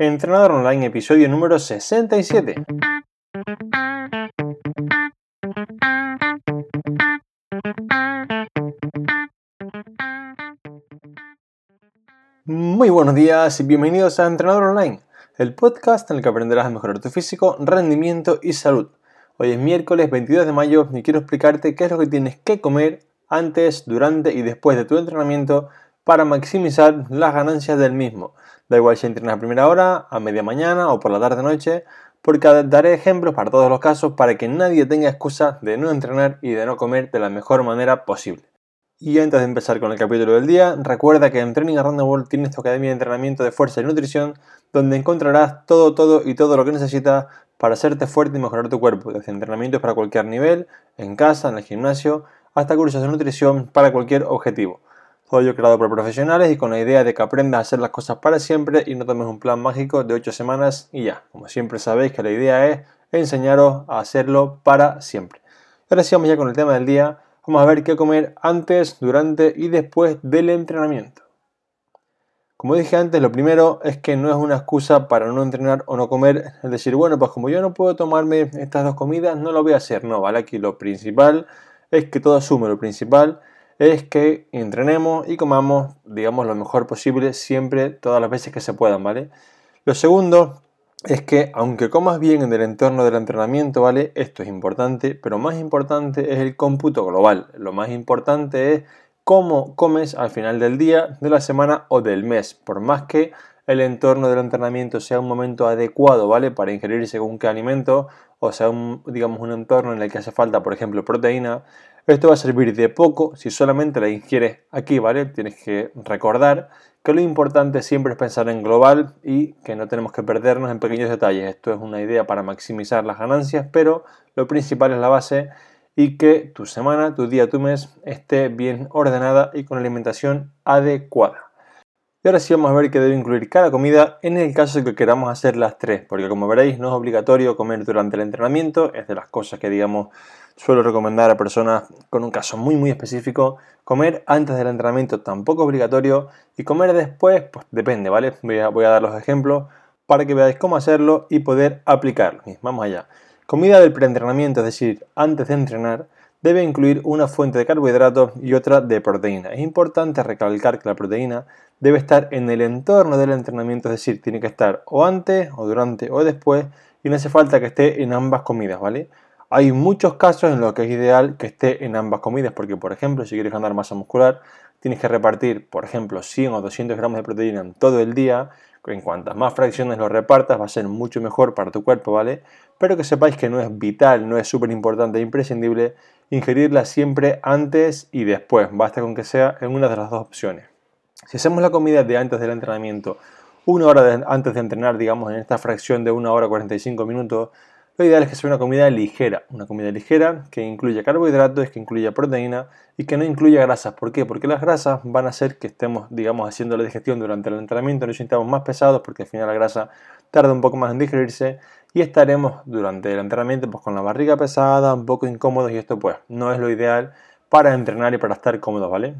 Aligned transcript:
Entrenador 0.00 0.52
Online, 0.52 0.86
episodio 0.86 1.28
número 1.28 1.58
67. 1.58 2.54
Muy 12.44 12.90
buenos 12.90 13.16
días 13.16 13.58
y 13.58 13.64
bienvenidos 13.64 14.20
a 14.20 14.28
Entrenador 14.28 14.62
Online, 14.66 15.00
el 15.36 15.56
podcast 15.56 16.08
en 16.12 16.18
el 16.18 16.22
que 16.22 16.28
aprenderás 16.28 16.66
a 16.66 16.70
mejorar 16.70 17.00
tu 17.00 17.10
físico, 17.10 17.56
rendimiento 17.58 18.38
y 18.40 18.52
salud. 18.52 18.90
Hoy 19.36 19.50
es 19.50 19.58
miércoles 19.58 20.08
22 20.10 20.46
de 20.46 20.52
mayo 20.52 20.88
y 20.94 21.02
quiero 21.02 21.18
explicarte 21.18 21.74
qué 21.74 21.86
es 21.86 21.90
lo 21.90 21.98
que 21.98 22.06
tienes 22.06 22.38
que 22.38 22.60
comer 22.60 23.00
antes, 23.28 23.84
durante 23.84 24.32
y 24.32 24.42
después 24.42 24.76
de 24.76 24.84
tu 24.84 24.96
entrenamiento 24.96 25.70
para 26.04 26.24
maximizar 26.24 27.06
las 27.10 27.34
ganancias 27.34 27.80
del 27.80 27.94
mismo. 27.94 28.34
Da 28.68 28.76
igual 28.76 28.96
si 28.96 29.06
entrenas 29.06 29.36
a 29.36 29.38
primera 29.38 29.66
hora, 29.66 30.06
a 30.10 30.20
media 30.20 30.42
mañana 30.42 30.92
o 30.92 31.00
por 31.00 31.10
la 31.10 31.18
tarde 31.18 31.42
noche, 31.42 31.84
porque 32.20 32.48
daré 32.64 32.92
ejemplos 32.92 33.34
para 33.34 33.50
todos 33.50 33.70
los 33.70 33.80
casos 33.80 34.12
para 34.12 34.36
que 34.36 34.48
nadie 34.48 34.84
tenga 34.84 35.08
excusa 35.08 35.58
de 35.62 35.78
no 35.78 35.90
entrenar 35.90 36.38
y 36.42 36.52
de 36.52 36.66
no 36.66 36.76
comer 36.76 37.10
de 37.10 37.18
la 37.18 37.30
mejor 37.30 37.62
manera 37.62 38.04
posible. 38.04 38.44
Y 39.00 39.20
antes 39.20 39.40
de 39.40 39.46
empezar 39.46 39.80
con 39.80 39.92
el 39.92 39.98
capítulo 39.98 40.34
del 40.34 40.46
día, 40.46 40.76
recuerda 40.82 41.30
que 41.30 41.38
en 41.38 41.54
Training 41.54 41.78
Around 41.78 41.98
the 41.98 42.02
World 42.02 42.28
tienes 42.28 42.50
tu 42.50 42.60
academia 42.60 42.90
de 42.90 42.94
entrenamiento 42.94 43.44
de 43.44 43.52
fuerza 43.52 43.80
y 43.80 43.84
nutrición, 43.84 44.34
donde 44.72 44.96
encontrarás 44.96 45.64
todo, 45.66 45.94
todo 45.94 46.22
y 46.24 46.34
todo 46.34 46.56
lo 46.56 46.64
que 46.64 46.72
necesitas 46.72 47.26
para 47.56 47.74
hacerte 47.74 48.06
fuerte 48.06 48.36
y 48.36 48.40
mejorar 48.40 48.68
tu 48.68 48.80
cuerpo, 48.80 49.12
desde 49.12 49.32
entrenamientos 49.32 49.80
para 49.80 49.94
cualquier 49.94 50.26
nivel, 50.26 50.66
en 50.96 51.16
casa, 51.16 51.48
en 51.48 51.58
el 51.58 51.64
gimnasio, 51.64 52.24
hasta 52.54 52.76
cursos 52.76 53.00
de 53.00 53.08
nutrición 53.08 53.68
para 53.68 53.92
cualquier 53.92 54.24
objetivo. 54.24 54.80
Todo 55.28 55.40
ello 55.40 55.54
creado 55.54 55.76
por 55.76 55.90
profesionales 55.90 56.50
y 56.50 56.56
con 56.56 56.70
la 56.70 56.78
idea 56.78 57.04
de 57.04 57.12
que 57.12 57.22
aprendas 57.22 57.58
a 57.58 57.60
hacer 57.60 57.78
las 57.80 57.90
cosas 57.90 58.18
para 58.18 58.38
siempre 58.38 58.84
y 58.86 58.94
no 58.94 59.04
tomes 59.04 59.26
un 59.26 59.38
plan 59.38 59.60
mágico 59.60 60.02
de 60.02 60.14
8 60.14 60.32
semanas 60.32 60.88
y 60.90 61.04
ya. 61.04 61.24
Como 61.32 61.48
siempre 61.48 61.78
sabéis 61.78 62.12
que 62.12 62.22
la 62.22 62.30
idea 62.30 62.66
es 62.66 62.80
enseñaros 63.12 63.84
a 63.88 64.00
hacerlo 64.00 64.60
para 64.62 65.02
siempre. 65.02 65.42
Ahora 65.90 66.02
sí 66.02 66.14
vamos 66.14 66.28
ya 66.28 66.36
con 66.38 66.48
el 66.48 66.54
tema 66.54 66.72
del 66.74 66.86
día. 66.86 67.18
Vamos 67.46 67.62
a 67.62 67.66
ver 67.66 67.82
qué 67.82 67.94
comer 67.94 68.34
antes, 68.40 69.00
durante 69.00 69.52
y 69.54 69.68
después 69.68 70.18
del 70.22 70.48
entrenamiento. 70.48 71.22
Como 72.56 72.74
dije 72.74 72.96
antes, 72.96 73.20
lo 73.22 73.30
primero 73.30 73.80
es 73.84 73.98
que 73.98 74.16
no 74.16 74.30
es 74.30 74.34
una 74.34 74.56
excusa 74.56 75.08
para 75.08 75.26
no 75.26 75.42
entrenar 75.42 75.84
o 75.86 75.96
no 75.96 76.08
comer. 76.08 76.54
Es 76.62 76.70
decir, 76.70 76.96
bueno, 76.96 77.18
pues 77.18 77.30
como 77.30 77.50
yo 77.50 77.60
no 77.60 77.72
puedo 77.74 77.96
tomarme 77.96 78.50
estas 78.54 78.82
dos 78.82 78.94
comidas, 78.94 79.36
no 79.36 79.52
lo 79.52 79.62
voy 79.62 79.74
a 79.74 79.76
hacer. 79.76 80.04
No, 80.04 80.22
¿vale? 80.22 80.38
Aquí 80.38 80.58
lo 80.58 80.78
principal 80.78 81.46
es 81.90 82.06
que 82.06 82.18
todo 82.18 82.36
asume. 82.36 82.68
Lo 82.68 82.78
principal 82.78 83.40
es 83.78 84.02
que 84.02 84.48
entrenemos 84.52 85.28
y 85.28 85.36
comamos, 85.36 85.94
digamos, 86.04 86.46
lo 86.46 86.54
mejor 86.54 86.86
posible 86.86 87.32
siempre, 87.32 87.90
todas 87.90 88.20
las 88.20 88.30
veces 88.30 88.52
que 88.52 88.60
se 88.60 88.74
puedan, 88.74 89.02
¿vale? 89.04 89.30
Lo 89.84 89.94
segundo 89.94 90.62
es 91.04 91.22
que 91.22 91.52
aunque 91.54 91.90
comas 91.90 92.18
bien 92.18 92.42
en 92.42 92.52
el 92.52 92.62
entorno 92.62 93.04
del 93.04 93.14
entrenamiento, 93.14 93.82
¿vale? 93.82 94.12
Esto 94.16 94.42
es 94.42 94.48
importante, 94.48 95.14
pero 95.14 95.38
más 95.38 95.56
importante 95.56 96.32
es 96.32 96.40
el 96.40 96.56
cómputo 96.56 97.06
global. 97.06 97.46
Lo 97.56 97.72
más 97.72 97.90
importante 97.90 98.74
es 98.74 98.82
cómo 99.22 99.76
comes 99.76 100.14
al 100.14 100.30
final 100.30 100.58
del 100.58 100.76
día, 100.76 101.18
de 101.20 101.30
la 101.30 101.40
semana 101.40 101.84
o 101.88 102.00
del 102.00 102.24
mes. 102.24 102.54
Por 102.54 102.80
más 102.80 103.02
que 103.02 103.32
el 103.68 103.80
entorno 103.80 104.28
del 104.28 104.38
entrenamiento 104.40 104.98
sea 104.98 105.20
un 105.20 105.28
momento 105.28 105.68
adecuado, 105.68 106.26
¿vale? 106.26 106.50
Para 106.50 106.72
ingerir 106.72 107.06
según 107.06 107.38
qué 107.38 107.46
alimento, 107.46 108.08
o 108.40 108.50
sea, 108.50 108.70
un, 108.70 109.02
digamos, 109.06 109.40
un 109.40 109.52
entorno 109.52 109.92
en 109.92 110.02
el 110.02 110.10
que 110.10 110.18
hace 110.18 110.32
falta, 110.32 110.62
por 110.62 110.72
ejemplo, 110.72 111.04
proteína, 111.04 111.64
esto 112.14 112.28
va 112.28 112.34
a 112.34 112.38
servir 112.38 112.74
de 112.74 112.88
poco 112.88 113.36
si 113.36 113.50
solamente 113.50 114.00
la 114.00 114.08
ingieres 114.08 114.60
aquí, 114.70 114.98
¿vale? 114.98 115.26
Tienes 115.26 115.62
que 115.62 115.90
recordar 115.94 116.70
que 117.02 117.12
lo 117.12 117.20
importante 117.20 117.82
siempre 117.82 118.12
es 118.12 118.18
pensar 118.18 118.48
en 118.48 118.62
global 118.62 119.14
y 119.22 119.52
que 119.64 119.76
no 119.76 119.88
tenemos 119.88 120.12
que 120.12 120.22
perdernos 120.22 120.70
en 120.70 120.78
pequeños 120.78 121.10
detalles. 121.10 121.48
Esto 121.48 121.72
es 121.72 121.78
una 121.78 122.00
idea 122.00 122.26
para 122.26 122.42
maximizar 122.42 123.04
las 123.04 123.18
ganancias, 123.18 123.66
pero 123.72 124.04
lo 124.36 124.48
principal 124.48 124.92
es 124.92 124.98
la 124.98 125.08
base 125.08 125.50
y 125.96 126.16
que 126.16 126.50
tu 126.54 126.64
semana, 126.64 127.14
tu 127.14 127.28
día, 127.28 127.50
tu 127.50 127.60
mes 127.60 127.98
esté 128.04 128.48
bien 128.48 128.88
ordenada 128.90 129.50
y 129.52 129.64
con 129.64 129.78
alimentación 129.78 130.52
adecuada. 130.64 131.48
Y 132.24 132.28
ahora 132.28 132.40
sí 132.40 132.52
vamos 132.54 132.70
a 132.70 132.74
ver 132.74 132.90
qué 132.90 133.00
debe 133.00 133.14
incluir 133.14 133.48
cada 133.48 133.70
comida 133.70 134.18
en 134.22 134.36
el 134.38 134.52
caso 134.52 134.78
de 134.78 134.84
que 134.84 134.94
queramos 134.94 135.30
hacer 135.30 135.56
las 135.56 135.78
tres, 135.78 136.02
porque 136.08 136.28
como 136.28 136.48
veréis 136.48 136.78
no 136.78 136.88
es 136.88 136.94
obligatorio 136.94 137.56
comer 137.56 137.84
durante 137.84 138.16
el 138.16 138.22
entrenamiento, 138.22 138.92
es 138.92 139.06
de 139.06 139.14
las 139.14 139.28
cosas 139.28 139.60
que 139.60 139.70
digamos 139.70 140.08
suelo 140.58 140.82
recomendar 140.82 141.30
a 141.30 141.36
personas 141.36 141.84
con 142.10 142.24
un 142.24 142.30
caso 142.30 142.56
muy 142.56 142.76
muy 142.76 142.90
específico. 142.90 143.56
Comer 143.84 144.22
antes 144.26 144.56
del 144.56 144.66
entrenamiento 144.66 145.20
tampoco 145.20 145.62
obligatorio 145.64 146.28
y 146.56 146.64
comer 146.64 146.92
después, 146.92 147.42
pues 147.50 147.64
depende, 147.70 148.10
¿vale? 148.10 148.34
Voy 148.42 148.58
a, 148.58 148.68
voy 148.68 148.84
a 148.84 148.90
dar 148.90 149.02
los 149.02 149.16
ejemplos 149.16 149.64
para 150.06 150.26
que 150.26 150.34
veáis 150.34 150.56
cómo 150.56 150.76
hacerlo 150.76 151.26
y 151.30 151.38
poder 151.40 151.80
aplicarlo. 151.86 152.42
Vamos 152.60 152.84
allá. 152.84 153.06
Comida 153.46 153.80
del 153.80 153.92
preentrenamiento, 153.92 154.60
es 154.60 154.66
decir, 154.66 155.06
antes 155.14 155.48
de 155.48 155.54
entrenar, 155.54 156.06
debe 156.42 156.62
incluir 156.62 157.00
una 157.04 157.28
fuente 157.28 157.58
de 157.58 157.66
carbohidratos 157.66 158.32
y 158.42 158.54
otra 158.54 158.80
de 158.80 159.00
proteína. 159.00 159.50
Es 159.52 159.60
importante 159.60 160.22
recalcar 160.22 160.78
que 160.78 160.88
la 160.88 160.94
proteína 160.94 161.46
debe 161.80 161.98
estar 161.98 162.28
en 162.30 162.50
el 162.50 162.60
entorno 162.60 163.16
del 163.16 163.30
entrenamiento, 163.32 163.88
es 163.88 163.94
decir, 163.94 164.20
tiene 164.20 164.40
que 164.40 164.48
estar 164.48 164.82
o 164.86 165.04
antes, 165.04 165.50
o 165.56 165.66
durante, 165.66 166.10
o 166.10 166.24
después, 166.24 166.66
y 167.02 167.08
no 167.08 167.16
hace 167.16 167.28
falta 167.28 167.60
que 167.60 167.66
esté 167.66 168.02
en 168.02 168.12
ambas 168.12 168.42
comidas, 168.42 168.80
¿vale? 168.80 169.08
Hay 169.50 169.72
muchos 169.72 170.14
casos 170.14 170.52
en 170.52 170.60
los 170.60 170.74
que 170.74 170.84
es 170.84 170.90
ideal 170.90 171.36
que 171.38 171.46
esté 171.46 171.84
en 171.84 171.96
ambas 171.96 172.20
comidas, 172.20 172.52
porque 172.52 172.76
por 172.76 172.92
ejemplo, 172.92 173.24
si 173.24 173.34
quieres 173.34 173.52
ganar 173.52 173.74
masa 173.74 173.94
muscular, 173.94 174.40
tienes 174.80 175.00
que 175.00 175.08
repartir, 175.08 175.68
por 175.68 175.84
ejemplo, 175.84 176.22
100 176.22 176.52
o 176.52 176.60
200 176.60 176.96
gramos 176.96 177.16
de 177.16 177.22
proteína 177.22 177.60
en 177.60 177.74
todo 177.74 178.00
el 178.00 178.14
día, 178.14 178.50
en 178.92 179.00
cuantas 179.00 179.36
más 179.36 179.54
fracciones 179.54 179.98
lo 179.98 180.08
repartas 180.08 180.60
va 180.60 180.64
a 180.64 180.68
ser 180.68 180.88
mucho 180.88 181.20
mejor 181.20 181.54
para 181.54 181.70
tu 181.70 181.84
cuerpo, 181.84 182.12
¿vale? 182.12 182.42
Pero 182.78 182.96
que 182.96 183.04
sepáis 183.04 183.36
que 183.36 183.48
no 183.48 183.60
es 183.60 183.76
vital, 183.78 184.28
no 184.28 184.38
es 184.38 184.48
súper 184.48 184.70
importante 184.70 185.18
e 185.18 185.22
imprescindible 185.22 185.94
ingerirla 186.30 186.84
siempre 186.84 187.40
antes 187.42 188.08
y 188.12 188.24
después, 188.24 188.68
basta 188.72 189.00
con 189.00 189.14
que 189.14 189.24
sea 189.24 189.56
en 189.60 189.74
una 189.74 189.88
de 189.88 189.96
las 189.96 190.10
dos 190.10 190.20
opciones. 190.20 190.66
Si 191.26 191.36
hacemos 191.36 191.62
la 191.62 191.70
comida 191.70 192.04
de 192.04 192.16
antes 192.16 192.40
del 192.40 192.50
entrenamiento, 192.50 193.18
una 193.64 193.86
hora 193.86 194.22
antes 194.26 194.54
de 194.54 194.60
entrenar, 194.60 194.96
digamos, 194.96 195.32
en 195.32 195.38
esta 195.38 195.58
fracción 195.58 196.04
de 196.04 196.10
una 196.10 196.32
hora 196.32 196.48
45 196.48 197.04
minutos, 197.04 197.50
lo 197.98 198.04
ideal 198.04 198.22
es 198.22 198.28
que 198.28 198.36
sea 198.36 198.48
una 198.48 198.58
comida 198.58 198.88
ligera, 198.90 199.42
una 199.50 199.66
comida 199.66 199.90
ligera 199.90 200.44
que 200.52 200.62
incluya 200.62 201.02
carbohidratos, 201.02 201.68
que 201.70 201.80
incluya 201.80 202.12
proteína 202.12 202.68
y 202.96 203.06
que 203.06 203.16
no 203.16 203.24
incluya 203.24 203.60
grasas. 203.62 203.94
¿Por 203.94 204.12
qué? 204.12 204.24
Porque 204.24 204.46
las 204.46 204.60
grasas 204.60 205.00
van 205.02 205.26
a 205.26 205.30
hacer 205.30 205.58
que 205.58 205.66
estemos, 205.66 206.06
digamos, 206.10 206.48
haciendo 206.48 206.76
la 206.76 206.84
digestión 206.84 207.18
durante 207.18 207.48
el 207.48 207.56
entrenamiento, 207.58 208.06
nos 208.06 208.16
sintamos 208.16 208.46
más 208.46 208.62
pesados 208.62 209.02
porque 209.04 209.24
al 209.24 209.28
final 209.28 209.48
la 209.48 209.52
grasa 209.52 209.90
tarda 210.30 210.52
un 210.52 210.60
poco 210.60 210.76
más 210.76 210.92
en 210.92 211.00
digerirse 211.00 211.58
y 211.92 212.02
estaremos 212.02 212.62
durante 212.66 213.12
el 213.12 213.18
entrenamiento 213.18 213.68
pues, 213.68 213.82
con 213.82 213.96
la 213.96 214.00
barriga 214.00 214.36
pesada, 214.36 214.94
un 214.94 215.04
poco 215.04 215.26
incómodos 215.26 215.72
y 215.72 215.76
esto 215.76 215.98
pues 215.98 216.16
no 216.28 216.52
es 216.52 216.60
lo 216.60 216.70
ideal 216.70 217.14
para 217.48 217.74
entrenar 217.74 218.14
y 218.14 218.18
para 218.18 218.34
estar 218.34 218.60
cómodos, 218.60 218.92
¿vale? 218.92 219.16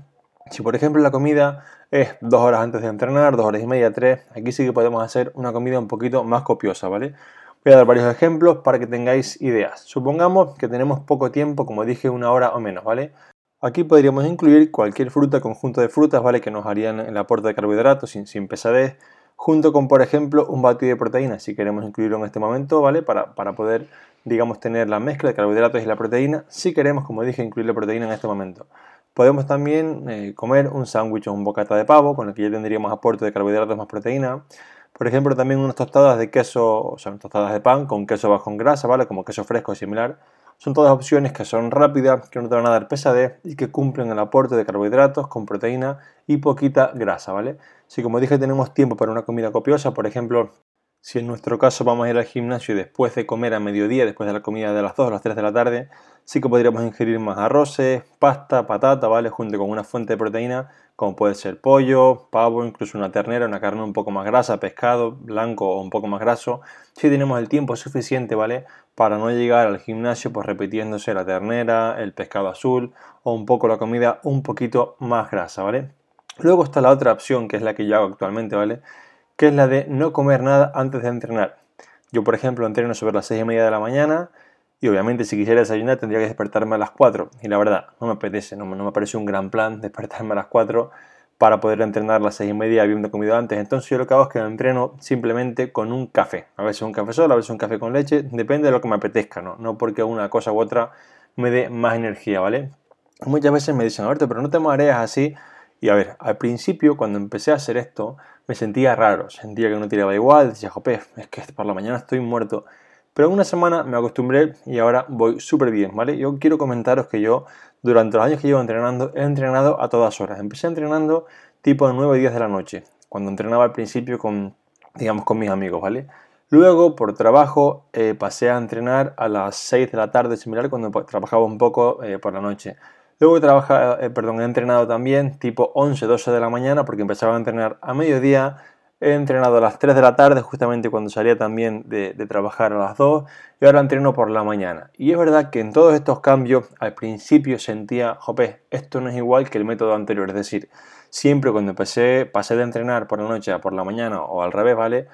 Si 0.53 0.63
por 0.63 0.77
ejemplo 0.77 1.03
la 1.03 1.11
comida 1.11 1.65
es 1.91 2.15
dos 2.21 2.43
horas 2.43 2.61
antes 2.61 2.81
de 2.83 2.89
entrenar, 2.89 3.37
dos 3.37 3.47
horas 3.47 3.61
y 3.61 3.67
media, 3.67 3.93
tres, 3.93 4.21
aquí 4.37 4.53
sí 4.53 4.65
que 4.65 4.73
podemos 4.73 5.03
hacer 5.03 5.33
una 5.35 5.53
comida 5.53 5.81
un 5.81 5.89
poquito 5.89 6.23
más 6.23 6.43
copiosa, 6.43 6.89
¿vale? 6.89 7.15
Voy 7.65 7.75
a 7.75 7.77
dar 7.77 7.87
varios 7.87 8.07
ejemplos 8.07 8.59
para 8.59 8.79
que 8.79 8.87
tengáis 8.87 9.41
ideas. 9.43 9.81
Supongamos 9.81 10.57
que 10.57 10.69
tenemos 10.69 11.01
poco 11.01 11.33
tiempo, 11.33 11.67
como 11.67 11.85
dije, 11.85 12.09
una 12.09 12.31
hora 12.31 12.51
o 12.51 12.61
menos, 12.61 12.85
¿vale? 12.85 13.13
Aquí 13.61 13.83
podríamos 13.83 14.25
incluir 14.27 14.71
cualquier 14.71 15.11
fruta, 15.11 15.41
conjunto 15.41 15.81
de 15.81 15.89
frutas, 15.89 16.23
¿vale? 16.23 16.41
Que 16.41 16.53
nos 16.53 16.67
harían 16.67 17.01
el 17.01 17.17
aporte 17.17 17.49
de 17.49 17.57
carbohidratos 17.57 18.11
sin, 18.11 18.29
sin 18.29 18.47
pesadez, 18.47 18.97
junto 19.35 19.73
con, 19.73 19.89
por 19.89 20.03
ejemplo, 20.03 20.47
un 20.47 20.63
batido 20.63 20.91
de 20.91 20.97
proteína, 20.97 21.41
si 21.41 21.57
queremos 21.57 21.85
incluirlo 21.85 22.19
en 22.19 22.25
este 22.25 22.39
momento, 22.39 22.81
¿vale? 22.81 23.03
Para, 23.03 23.35
para 23.35 23.55
poder, 23.55 23.89
digamos, 24.25 24.61
tener 24.61 24.89
la 24.89 25.01
mezcla 25.01 25.31
de 25.31 25.35
carbohidratos 25.35 25.83
y 25.83 25.87
la 25.87 25.97
proteína, 25.97 26.45
si 26.49 26.73
queremos, 26.73 27.05
como 27.05 27.25
dije, 27.25 27.43
incluir 27.43 27.67
la 27.67 27.75
proteína 27.75 28.07
en 28.07 28.13
este 28.13 28.29
momento. 28.29 28.69
Podemos 29.15 29.47
también 29.47 30.09
eh, 30.09 30.33
comer 30.37 30.69
un 30.69 30.87
sándwich 30.87 31.27
o 31.27 31.33
un 31.33 31.43
bocata 31.43 31.75
de 31.75 31.85
pavo, 31.85 32.15
con 32.15 32.29
el 32.29 32.35
que 32.35 32.43
ya 32.43 32.51
tendríamos 32.53 32.93
aporte 32.93 33.25
de 33.25 33.33
carbohidratos 33.33 33.77
más 33.77 33.89
proteína. 33.89 34.45
Por 34.99 35.07
ejemplo, 35.07 35.37
también 35.37 35.61
unas 35.61 35.77
tostadas 35.77 36.19
de 36.19 36.29
queso, 36.29 36.85
o 36.85 36.99
sea, 36.99 37.17
tostadas 37.19 37.53
de 37.53 37.61
pan 37.61 37.87
con 37.87 38.05
queso 38.05 38.29
bajo 38.29 38.51
en 38.51 38.57
grasa, 38.57 38.89
¿vale? 38.89 39.07
Como 39.07 39.25
queso 39.25 39.45
fresco 39.45 39.73
y 39.73 39.77
similar. 39.77 40.19
Son 40.57 40.75
todas 40.75 40.91
opciones 40.91 41.33
que 41.33 41.45
son 41.45 41.71
rápidas, 41.71 42.29
que 42.31 42.43
no 42.43 42.49
te 42.49 42.57
van 42.57 42.67
a 42.67 42.71
dar 42.71 42.89
pesadez 42.89 43.39
y 43.45 43.55
que 43.55 43.71
cumplen 43.71 44.11
el 44.11 44.19
aporte 44.19 44.57
de 44.57 44.67
carbohidratos 44.67 45.29
con 45.29 45.47
proteína 45.47 45.99
y 46.27 46.39
poquita 46.39 46.91
grasa, 46.97 47.33
¿vale? 47.33 47.59
Si 47.87 48.03
como 48.03 48.19
dije 48.19 48.39
tenemos 48.39 48.75
tiempo 48.75 48.97
para 48.97 49.13
una 49.13 49.23
comida 49.23 49.53
copiosa, 49.53 49.95
por 49.95 50.09
ejemplo, 50.09 50.51
si 51.01 51.21
en 51.21 51.29
nuestro 51.29 51.61
caso 51.61 51.85
vamos 51.85 52.07
a 52.07 52.11
ir 52.11 52.19
al 52.19 52.25
gimnasio 52.25 52.75
después 52.75 53.15
de 53.15 53.25
comer 53.25 53.55
a 53.55 53.61
mediodía, 53.61 54.05
después 54.05 54.27
de 54.27 54.33
la 54.33 54.43
comida 54.43 54.73
de 54.73 54.83
las 54.83 54.97
2 54.97 55.07
o 55.07 55.11
las 55.13 55.23
3 55.23 55.37
de 55.37 55.43
la 55.43 55.53
tarde, 55.53 55.91
sí 56.25 56.41
que 56.41 56.49
podríamos 56.49 56.83
ingerir 56.83 57.21
más 57.21 57.39
arroces, 57.39 58.03
pasta, 58.19 58.67
patata, 58.67 59.07
¿vale? 59.07 59.31
Junto 59.31 59.59
con 59.59 59.71
una 59.71 59.85
fuente 59.85 60.15
de 60.15 60.17
proteína 60.17 60.71
como 60.99 61.15
puede 61.15 61.37
ser 61.37 61.61
pollo, 61.61 62.27
pavo, 62.31 62.65
incluso 62.65 62.99
una 62.99 63.13
ternera, 63.13 63.47
una 63.47 63.61
carne 63.61 63.85
un 63.85 63.93
poco 63.93 64.11
más 64.11 64.27
grasa, 64.27 64.59
pescado, 64.59 65.13
blanco 65.13 65.71
o 65.71 65.81
un 65.81 65.91
poco 65.91 66.09
más 66.09 66.19
graso, 66.21 66.61
si 66.93 67.09
tenemos 67.09 67.39
el 67.39 67.49
tiempo 67.49 67.77
suficiente, 67.77 68.35
¿vale? 68.35 68.65
Para 68.97 69.17
no 69.17 69.31
llegar 69.31 69.69
al 69.69 69.79
gimnasio 69.79 70.33
pues 70.33 70.45
repitiéndose 70.45 71.15
la 71.15 71.25
ternera, 71.25 72.03
el 72.03 72.13
pescado 72.15 72.49
azul 72.49 72.93
o 73.23 73.33
un 73.33 73.47
poco 73.47 73.69
la 73.69 73.79
comida 73.79 74.19
un 74.25 74.43
poquito 74.43 74.97
más 74.99 75.31
grasa, 75.31 75.63
¿vale? 75.63 75.93
Luego 76.41 76.65
está 76.65 76.81
la 76.81 76.91
otra 76.91 77.13
opción 77.13 77.47
que 77.47 77.57
es 77.57 77.63
la 77.63 77.77
que 77.77 77.87
yo 77.87 77.95
hago 77.95 78.07
actualmente, 78.07 78.57
¿vale? 78.57 78.81
que 79.37 79.47
es 79.47 79.55
la 79.55 79.69
de 79.69 79.87
no 79.89 80.13
comer 80.13 80.43
nada 80.43 80.73
antes 80.75 81.01
de 81.01 81.09
entrenar. 81.11 81.59
Yo, 82.11 82.25
por 82.25 82.35
ejemplo, 82.35 82.67
entreno 82.67 82.93
sobre 82.95 83.15
las 83.15 83.27
6 83.27 83.43
y 83.43 83.45
media 83.45 83.65
de 83.65 83.71
la 83.71 83.79
mañana 83.79 84.31
y 84.81 84.89
obviamente 84.89 85.25
si 85.25 85.37
quisiera 85.37 85.61
desayunar 85.61 85.97
tendría 85.97 86.21
que 86.21 86.27
despertarme 86.27 86.77
a 86.77 86.79
las 86.79 86.91
4. 86.93 87.31
Y 87.43 87.49
la 87.49 87.59
verdad, 87.59 87.87
no 88.01 88.07
me 88.07 88.13
apetece, 88.15 88.57
no, 88.57 88.65
no 88.65 88.85
me 88.85 88.93
parece 88.93 89.17
un 89.17 89.25
gran 89.25 89.51
plan 89.51 89.81
despertarme 89.81 90.33
a 90.33 90.37
las 90.37 90.47
4 90.47 90.91
para 91.39 91.61
poder 91.61 91.81
entrenar 91.83 92.21
a 92.21 92.25
las 92.25 92.35
6 92.37 92.51
y 92.51 92.55
media 92.55 92.83
habiendo 92.83 93.11
comido 93.11 93.37
antes. 93.37 93.59
Entonces 93.59 93.89
yo 93.89 93.99
lo 93.99 94.07
que 94.07 94.15
hago 94.15 94.25
es 94.25 94.29
que 94.29 94.41
me 94.41 94.47
entreno 94.47 94.97
simplemente 95.01 95.73
con 95.73 95.93
un 95.93 96.07
café. 96.09 96.47
A 96.57 96.65
veces 96.65 96.83
un 96.83 96.93
café 96.93 97.13
solo, 97.13 97.35
a 97.35 97.37
veces 97.37 97.51
un 97.51 97.59
café 97.59 97.79
con 97.79 97.93
leche, 97.93 98.23
depende 98.23 98.67
de 98.67 98.73
lo 98.73 98.81
que 98.81 98.89
me 98.89 98.97
apetezca, 98.97 99.41
¿no? 99.41 99.57
No 99.57 99.79
porque 99.79 100.03
una 100.03 100.29
cosa 100.31 100.53
u 100.53 100.61
otra 100.61 100.91
me 101.37 101.51
dé 101.51 101.71
más 101.71 101.95
energía, 101.95 102.41
¿vale? 102.41 102.71
Muchas 103.25 103.53
veces 103.53 103.75
me 103.75 103.85
dicen, 103.85 104.05
Alberto, 104.05 104.29
pero 104.29 104.43
no 104.43 104.51
te 104.51 104.59
mareas 104.59 104.99
así. 104.99 105.35
Y 105.81 105.89
a 105.91 105.95
ver, 105.95 106.17
al 106.19 106.39
principio 106.39 106.97
cuando 106.97 107.19
empecé 107.19 107.53
a 107.53 107.55
hacer 107.55 107.77
esto 107.77 108.17
me 108.49 108.55
sentía 108.55 108.97
raro, 108.97 109.31
sentía 109.31 109.69
que 109.69 109.77
no 109.77 109.89
tiraba 109.89 110.15
igual, 110.15 110.51
decía, 110.51 110.71
jope, 110.71 111.01
es 111.17 111.29
que 111.29 111.43
por 111.53 111.67
la 111.67 111.75
mañana 111.75 111.99
estoy 111.99 112.19
muerto. 112.21 112.65
Pero 113.19 113.27
en 113.27 113.35
una 113.35 113.43
semana 113.43 113.83
me 113.83 113.97
acostumbré 113.97 114.53
y 114.65 114.79
ahora 114.79 115.05
voy 115.09 115.41
súper 115.41 115.73
bien, 115.73 115.91
¿vale? 115.93 116.17
Yo 116.17 116.39
quiero 116.39 116.57
comentaros 116.57 117.09
que 117.09 117.21
yo 117.21 117.47
durante 117.83 118.17
los 118.17 118.25
años 118.25 118.41
que 118.41 118.47
llevo 118.47 118.61
entrenando 118.61 119.11
he 119.17 119.23
entrenado 119.23 119.83
a 119.83 119.89
todas 119.89 120.21
horas. 120.21 120.39
Empecé 120.39 120.69
entrenando 120.69 121.27
tipo 121.61 121.93
9 121.93 122.17
días 122.17 122.33
de 122.33 122.39
la 122.39 122.47
noche, 122.47 122.85
cuando 123.09 123.29
entrenaba 123.29 123.65
al 123.65 123.73
principio 123.73 124.21
con, 124.21 124.55
digamos, 124.95 125.25
con 125.25 125.37
mis 125.37 125.51
amigos, 125.51 125.83
¿vale? 125.83 126.07
Luego, 126.49 126.95
por 126.95 127.13
trabajo, 127.15 127.87
eh, 127.93 128.15
pasé 128.17 128.51
a 128.51 128.57
entrenar 128.57 129.15
a 129.17 129.27
las 129.27 129.57
6 129.57 129.91
de 129.91 129.99
la 129.99 130.13
tarde, 130.13 130.37
similar 130.37 130.71
cuando 130.71 130.93
trabajaba 131.03 131.45
un 131.45 131.59
poco 131.59 132.05
eh, 132.05 132.21
por 132.21 132.35
la 132.35 132.41
noche. 132.41 132.77
Luego 133.19 133.39
he, 133.39 133.41
trabajado, 133.41 133.99
eh, 134.01 134.11
perdón, 134.11 134.41
he 134.43 134.45
entrenado 134.45 134.87
también 134.87 135.41
tipo 135.41 135.73
11, 135.75 136.07
12 136.07 136.31
de 136.31 136.39
la 136.39 136.51
mañana 136.51 136.85
porque 136.85 137.03
empezaba 137.03 137.35
a 137.35 137.37
entrenar 137.37 137.79
a 137.83 137.95
mediodía. 137.95 138.59
He 139.01 139.13
entrenado 139.13 139.59
a 139.59 139.61
las 139.61 139.79
3 139.79 139.95
de 139.95 140.03
la 140.03 140.17
tarde 140.17 140.41
justamente 140.43 140.91
cuando 140.91 141.09
salía 141.09 141.39
también 141.39 141.85
de, 141.87 142.15
trabajar 142.29 142.73
a 142.73 142.79
las 142.79 142.97
2 142.97 143.25
y 143.61 143.65
ahora 143.65 143.79
entreno 143.79 144.13
por 144.13 144.29
la 144.29 144.43
mañana. 144.43 144.91
Y 144.97 145.13
es 145.13 145.19
verdad 145.19 145.51
que 145.51 145.61
en 145.61 145.73
todos 145.73 145.95
estos 145.95 146.21
cambios 146.21 146.65
al 146.81 146.95
principio 146.95 147.61
sentía, 147.61 148.17
jope, 148.17 148.63
esto 148.71 149.01
no 149.01 149.09
es 149.09 149.17
igual 149.17 149.51
que 149.51 149.59
el 149.59 149.65
método 149.65 149.95
anterior. 149.95 150.29
Es 150.31 150.35
decir, 150.35 150.69
siempre 151.11 151.53
cuando 151.53 151.71
empecé, 151.71 152.27
pasé 152.27 152.57
de 152.57 152.65
entrenar 152.65 153.07
por 153.07 153.21
la 153.21 153.29
noche 153.29 153.53
a 153.53 153.61
por 153.61 153.73
la 153.73 153.85
mañana 153.85 154.21
o 154.23 154.43
al 154.43 154.51
revés, 154.51 154.75
¿vale? 154.77 155.07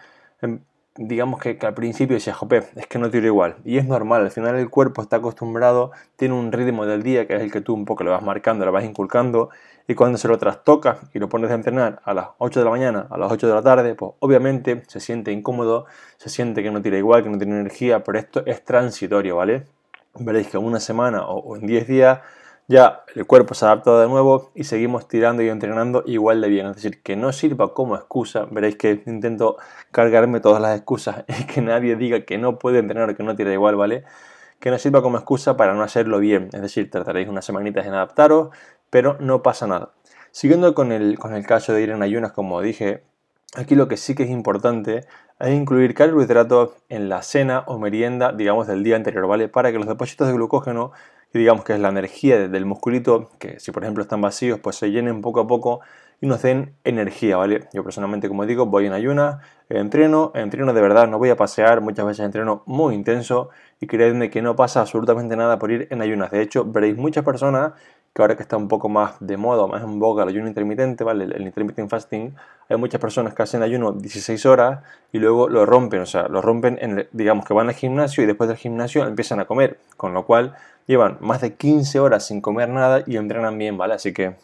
Digamos 0.97 1.41
que, 1.41 1.59
al 1.61 1.75
principio 1.75 2.15
decía, 2.15 2.35
jope, 2.35 2.63
es 2.77 2.87
que 2.87 3.01
no 3.01 3.11
tiro 3.11 3.27
igual. 3.27 3.57
Y 3.65 3.79
es 3.79 3.87
normal, 3.87 4.23
al 4.23 4.31
final 4.31 4.55
el 4.55 4.71
cuerpo 4.71 5.03
está 5.03 5.17
acostumbrado, 5.17 5.91
tiene 6.15 6.35
un 6.35 6.53
ritmo 6.53 6.87
del 6.87 7.03
día 7.03 7.27
que 7.27 7.35
es 7.35 7.43
el 7.43 7.51
que 7.51 7.61
tú 7.61 7.75
un 7.75 7.85
poco 7.85 8.05
le 8.05 8.11
vas 8.11 8.23
marcando, 8.23 8.65
le 8.65 8.71
vas 8.71 8.85
inculcando. 8.85 9.51
Y 9.89 9.97
cuando 9.97 10.19
se 10.19 10.29
lo 10.29 10.39
trastocas 10.39 10.99
y 11.13 11.19
lo 11.19 11.29
pones 11.29 11.51
a 11.51 11.55
entrenar 11.55 12.01
a 12.05 12.15
las 12.15 12.29
8 12.39 12.61
de 12.61 12.65
la 12.65 12.71
mañana, 12.71 13.07
a 13.11 13.19
las 13.19 13.33
8 13.33 13.49
de 13.49 13.55
la 13.55 13.63
tarde, 13.63 13.95
pues 13.97 14.13
obviamente 14.21 14.85
se 14.87 15.01
siente 15.01 15.33
incómodo, 15.33 15.87
se 16.17 16.29
siente 16.29 16.63
que 16.63 16.71
no 16.71 16.81
tira 16.81 16.97
igual, 16.97 17.25
que 17.25 17.29
no 17.29 17.39
tiene 17.39 17.59
energía, 17.59 18.05
pero 18.05 18.19
esto 18.19 18.47
es 18.47 18.65
transitorio, 18.65 19.37
¿vale? 19.37 19.65
Veréis 20.15 20.47
que 20.47 20.59
en 20.59 20.65
una 20.65 20.79
semana 20.79 21.27
o 21.27 21.57
en 21.57 21.67
10 21.67 21.89
días 21.89 22.21
ya 22.67 23.05
el 23.15 23.27
cuerpo 23.27 23.55
se 23.55 23.65
ha 23.65 23.69
adaptado 23.69 24.01
de 24.01 24.09
nuevo 24.09 24.51
y 24.55 24.65
seguimos 24.65 25.07
tirando 25.07 25.43
y 25.43 25.49
entrenando 25.49 26.03
igual 26.07 26.41
de 26.41 26.49
bien. 26.49 26.67
Es 26.67 26.77
decir, 26.77 27.03
que 27.03 27.15
no 27.15 27.33
sirva 27.33 27.75
como 27.75 27.95
excusa. 27.95 28.47
Veréis 28.51 28.77
que 28.77 29.03
intento 29.07 29.59
cargarme 29.91 30.41
todas 30.41 30.63
las 30.63 30.77
excusas 30.77 31.25
y 31.41 31.45
que 31.45 31.61
nadie 31.61 31.97
diga 31.97 32.21
que 32.25 32.39
no 32.39 32.59
puede 32.59 32.79
entrenar 32.79 33.11
o 33.11 33.17
que 33.17 33.23
no 33.23 33.37
tira 33.37 33.53
igual, 33.53 33.77
¿vale? 33.77 34.05
Que 34.61 34.71
no 34.71 34.79
sirva 34.79 35.03
como 35.03 35.19
excusa 35.19 35.57
para 35.57 35.75
no 35.75 35.83
hacerlo 35.83 36.19
bien. 36.19 36.49
Es 36.53 36.63
decir, 36.63 36.91
trataréis 36.91 37.29
unas 37.29 37.45
semanitas 37.45 37.87
en 37.87 37.95
adaptaros, 37.95 38.49
pero 38.89 39.17
no 39.21 39.43
pasa 39.43 39.67
nada. 39.67 39.91
Siguiendo 40.31 40.75
con 40.75 40.91
el, 40.91 41.19
con 41.19 41.35
el 41.35 41.47
caso 41.47 41.75
de 41.75 41.83
ir 41.83 41.91
en 41.91 42.03
ayunas, 42.03 42.33
como 42.33 42.61
dije, 42.63 43.03
aquí 43.55 43.75
lo 43.75 43.89
que 43.89 43.97
sí 43.97 44.15
que 44.15 44.25
es 44.25 44.31
importante 44.31 45.05
es 45.39 45.51
incluir 45.51 45.95
carbohidratos 45.95 46.71
en 46.89 47.09
la 47.09 47.23
cena 47.23 47.65
o 47.67 47.79
merienda, 47.79 48.33
digamos, 48.33 48.67
del 48.67 48.83
día 48.83 48.97
anterior, 48.97 49.27
¿vale? 49.27 49.49
Para 49.49 49.71
que 49.71 49.79
los 49.79 49.87
depósitos 49.87 50.27
de 50.27 50.33
glucógeno 50.33 50.93
y 51.35 51.39
digamos 51.39 51.65
que 51.65 51.75
es 51.75 51.81
la 51.81 51.89
energía 51.89 52.49
del 52.49 52.65
musculito, 52.65 53.31
que 53.39 53.59
si 53.59 53.73
por 53.73 53.83
ejemplo 53.83 54.03
están 54.03 54.21
vacíos, 54.21 54.61
pues 54.61 54.77
se 54.77 54.91
llenen 54.93 55.21
poco 55.21 55.41
a 55.41 55.47
poco 55.47 55.81
y 56.21 56.27
nos 56.27 56.41
den 56.43 56.75
energía, 56.85 57.37
¿vale? 57.37 57.69
Yo 57.73 57.83
personalmente, 57.83 58.29
como 58.29 58.47
digo, 58.47 58.67
voy 58.67 58.87
en 58.87 58.93
ayunas, 58.93 59.43
entreno, 59.69 60.31
entreno 60.37 60.73
de 60.73 60.81
verdad, 60.81 61.09
no 61.09 61.19
voy 61.19 61.31
a 61.31 61.37
pasear, 61.37 61.81
muchas 61.81 62.07
veces 62.07 62.25
entreno 62.25 62.63
muy 62.67 62.95
intenso 62.95 63.51
y 63.81 63.89
creedme 63.89 64.31
que 64.31 64.43
no 64.43 64.55
pasa 64.55 64.81
absolutamente 64.81 65.37
nada 65.37 65.59
por 65.59 65.73
ir 65.73 65.89
en 65.91 66.03
ayunas. 66.03 66.31
De 66.31 66.41
hecho, 66.41 66.65
veréis 66.65 66.97
muchas 66.97 67.25
personas 67.25 67.73
que 68.15 68.23
ahora 68.23 68.37
que 68.37 68.43
está 68.43 68.57
un 68.57 68.69
poco 68.69 68.89
más 68.89 69.17
de 69.19 69.37
moda, 69.37 69.67
más 69.67 69.83
en 69.83 69.99
boga 69.99 70.23
el 70.23 70.29
ayuno 70.29 70.47
intermitente, 70.47 71.03
¿vale? 71.03 71.25
El, 71.25 71.43
intermittent 71.43 71.91
fasting, 71.91 72.33
hay 72.69 72.77
muchas 72.77 73.01
personas 73.01 73.35
que 73.35 73.43
hacen 73.43 73.61
ayuno 73.63 73.91
16 73.91 74.47
horas 74.47 74.85
y 75.13 75.19
luego 75.19 75.49
lo 75.49 75.67
rompen, 75.67 76.01
o 76.01 76.07
sea, 76.07 76.29
lo 76.29 76.41
rompen, 76.41 76.79
en, 76.81 77.09
digamos 77.11 77.45
que 77.45 77.55
van 77.55 77.69
al 77.69 77.75
gimnasio 77.75 78.23
y 78.23 78.27
después 78.27 78.47
del 78.47 78.57
gimnasio 78.57 79.05
empiezan 79.05 79.41
a 79.41 79.47
comer, 79.47 79.81
con 79.97 80.15
lo 80.15 80.25
cual 80.25 80.55
llevan 80.87 81.19
más 81.21 81.41
de 81.41 81.55
15 81.55 82.01
horas 82.01 82.27
sin 82.27 82.41
comer 82.41 82.69
nada 82.69 83.03
y 83.07 83.17
entrenan 83.17 83.59
bien, 83.59 83.77
¿vale? 83.77 83.95
Así 83.95 84.13
que 84.13 84.37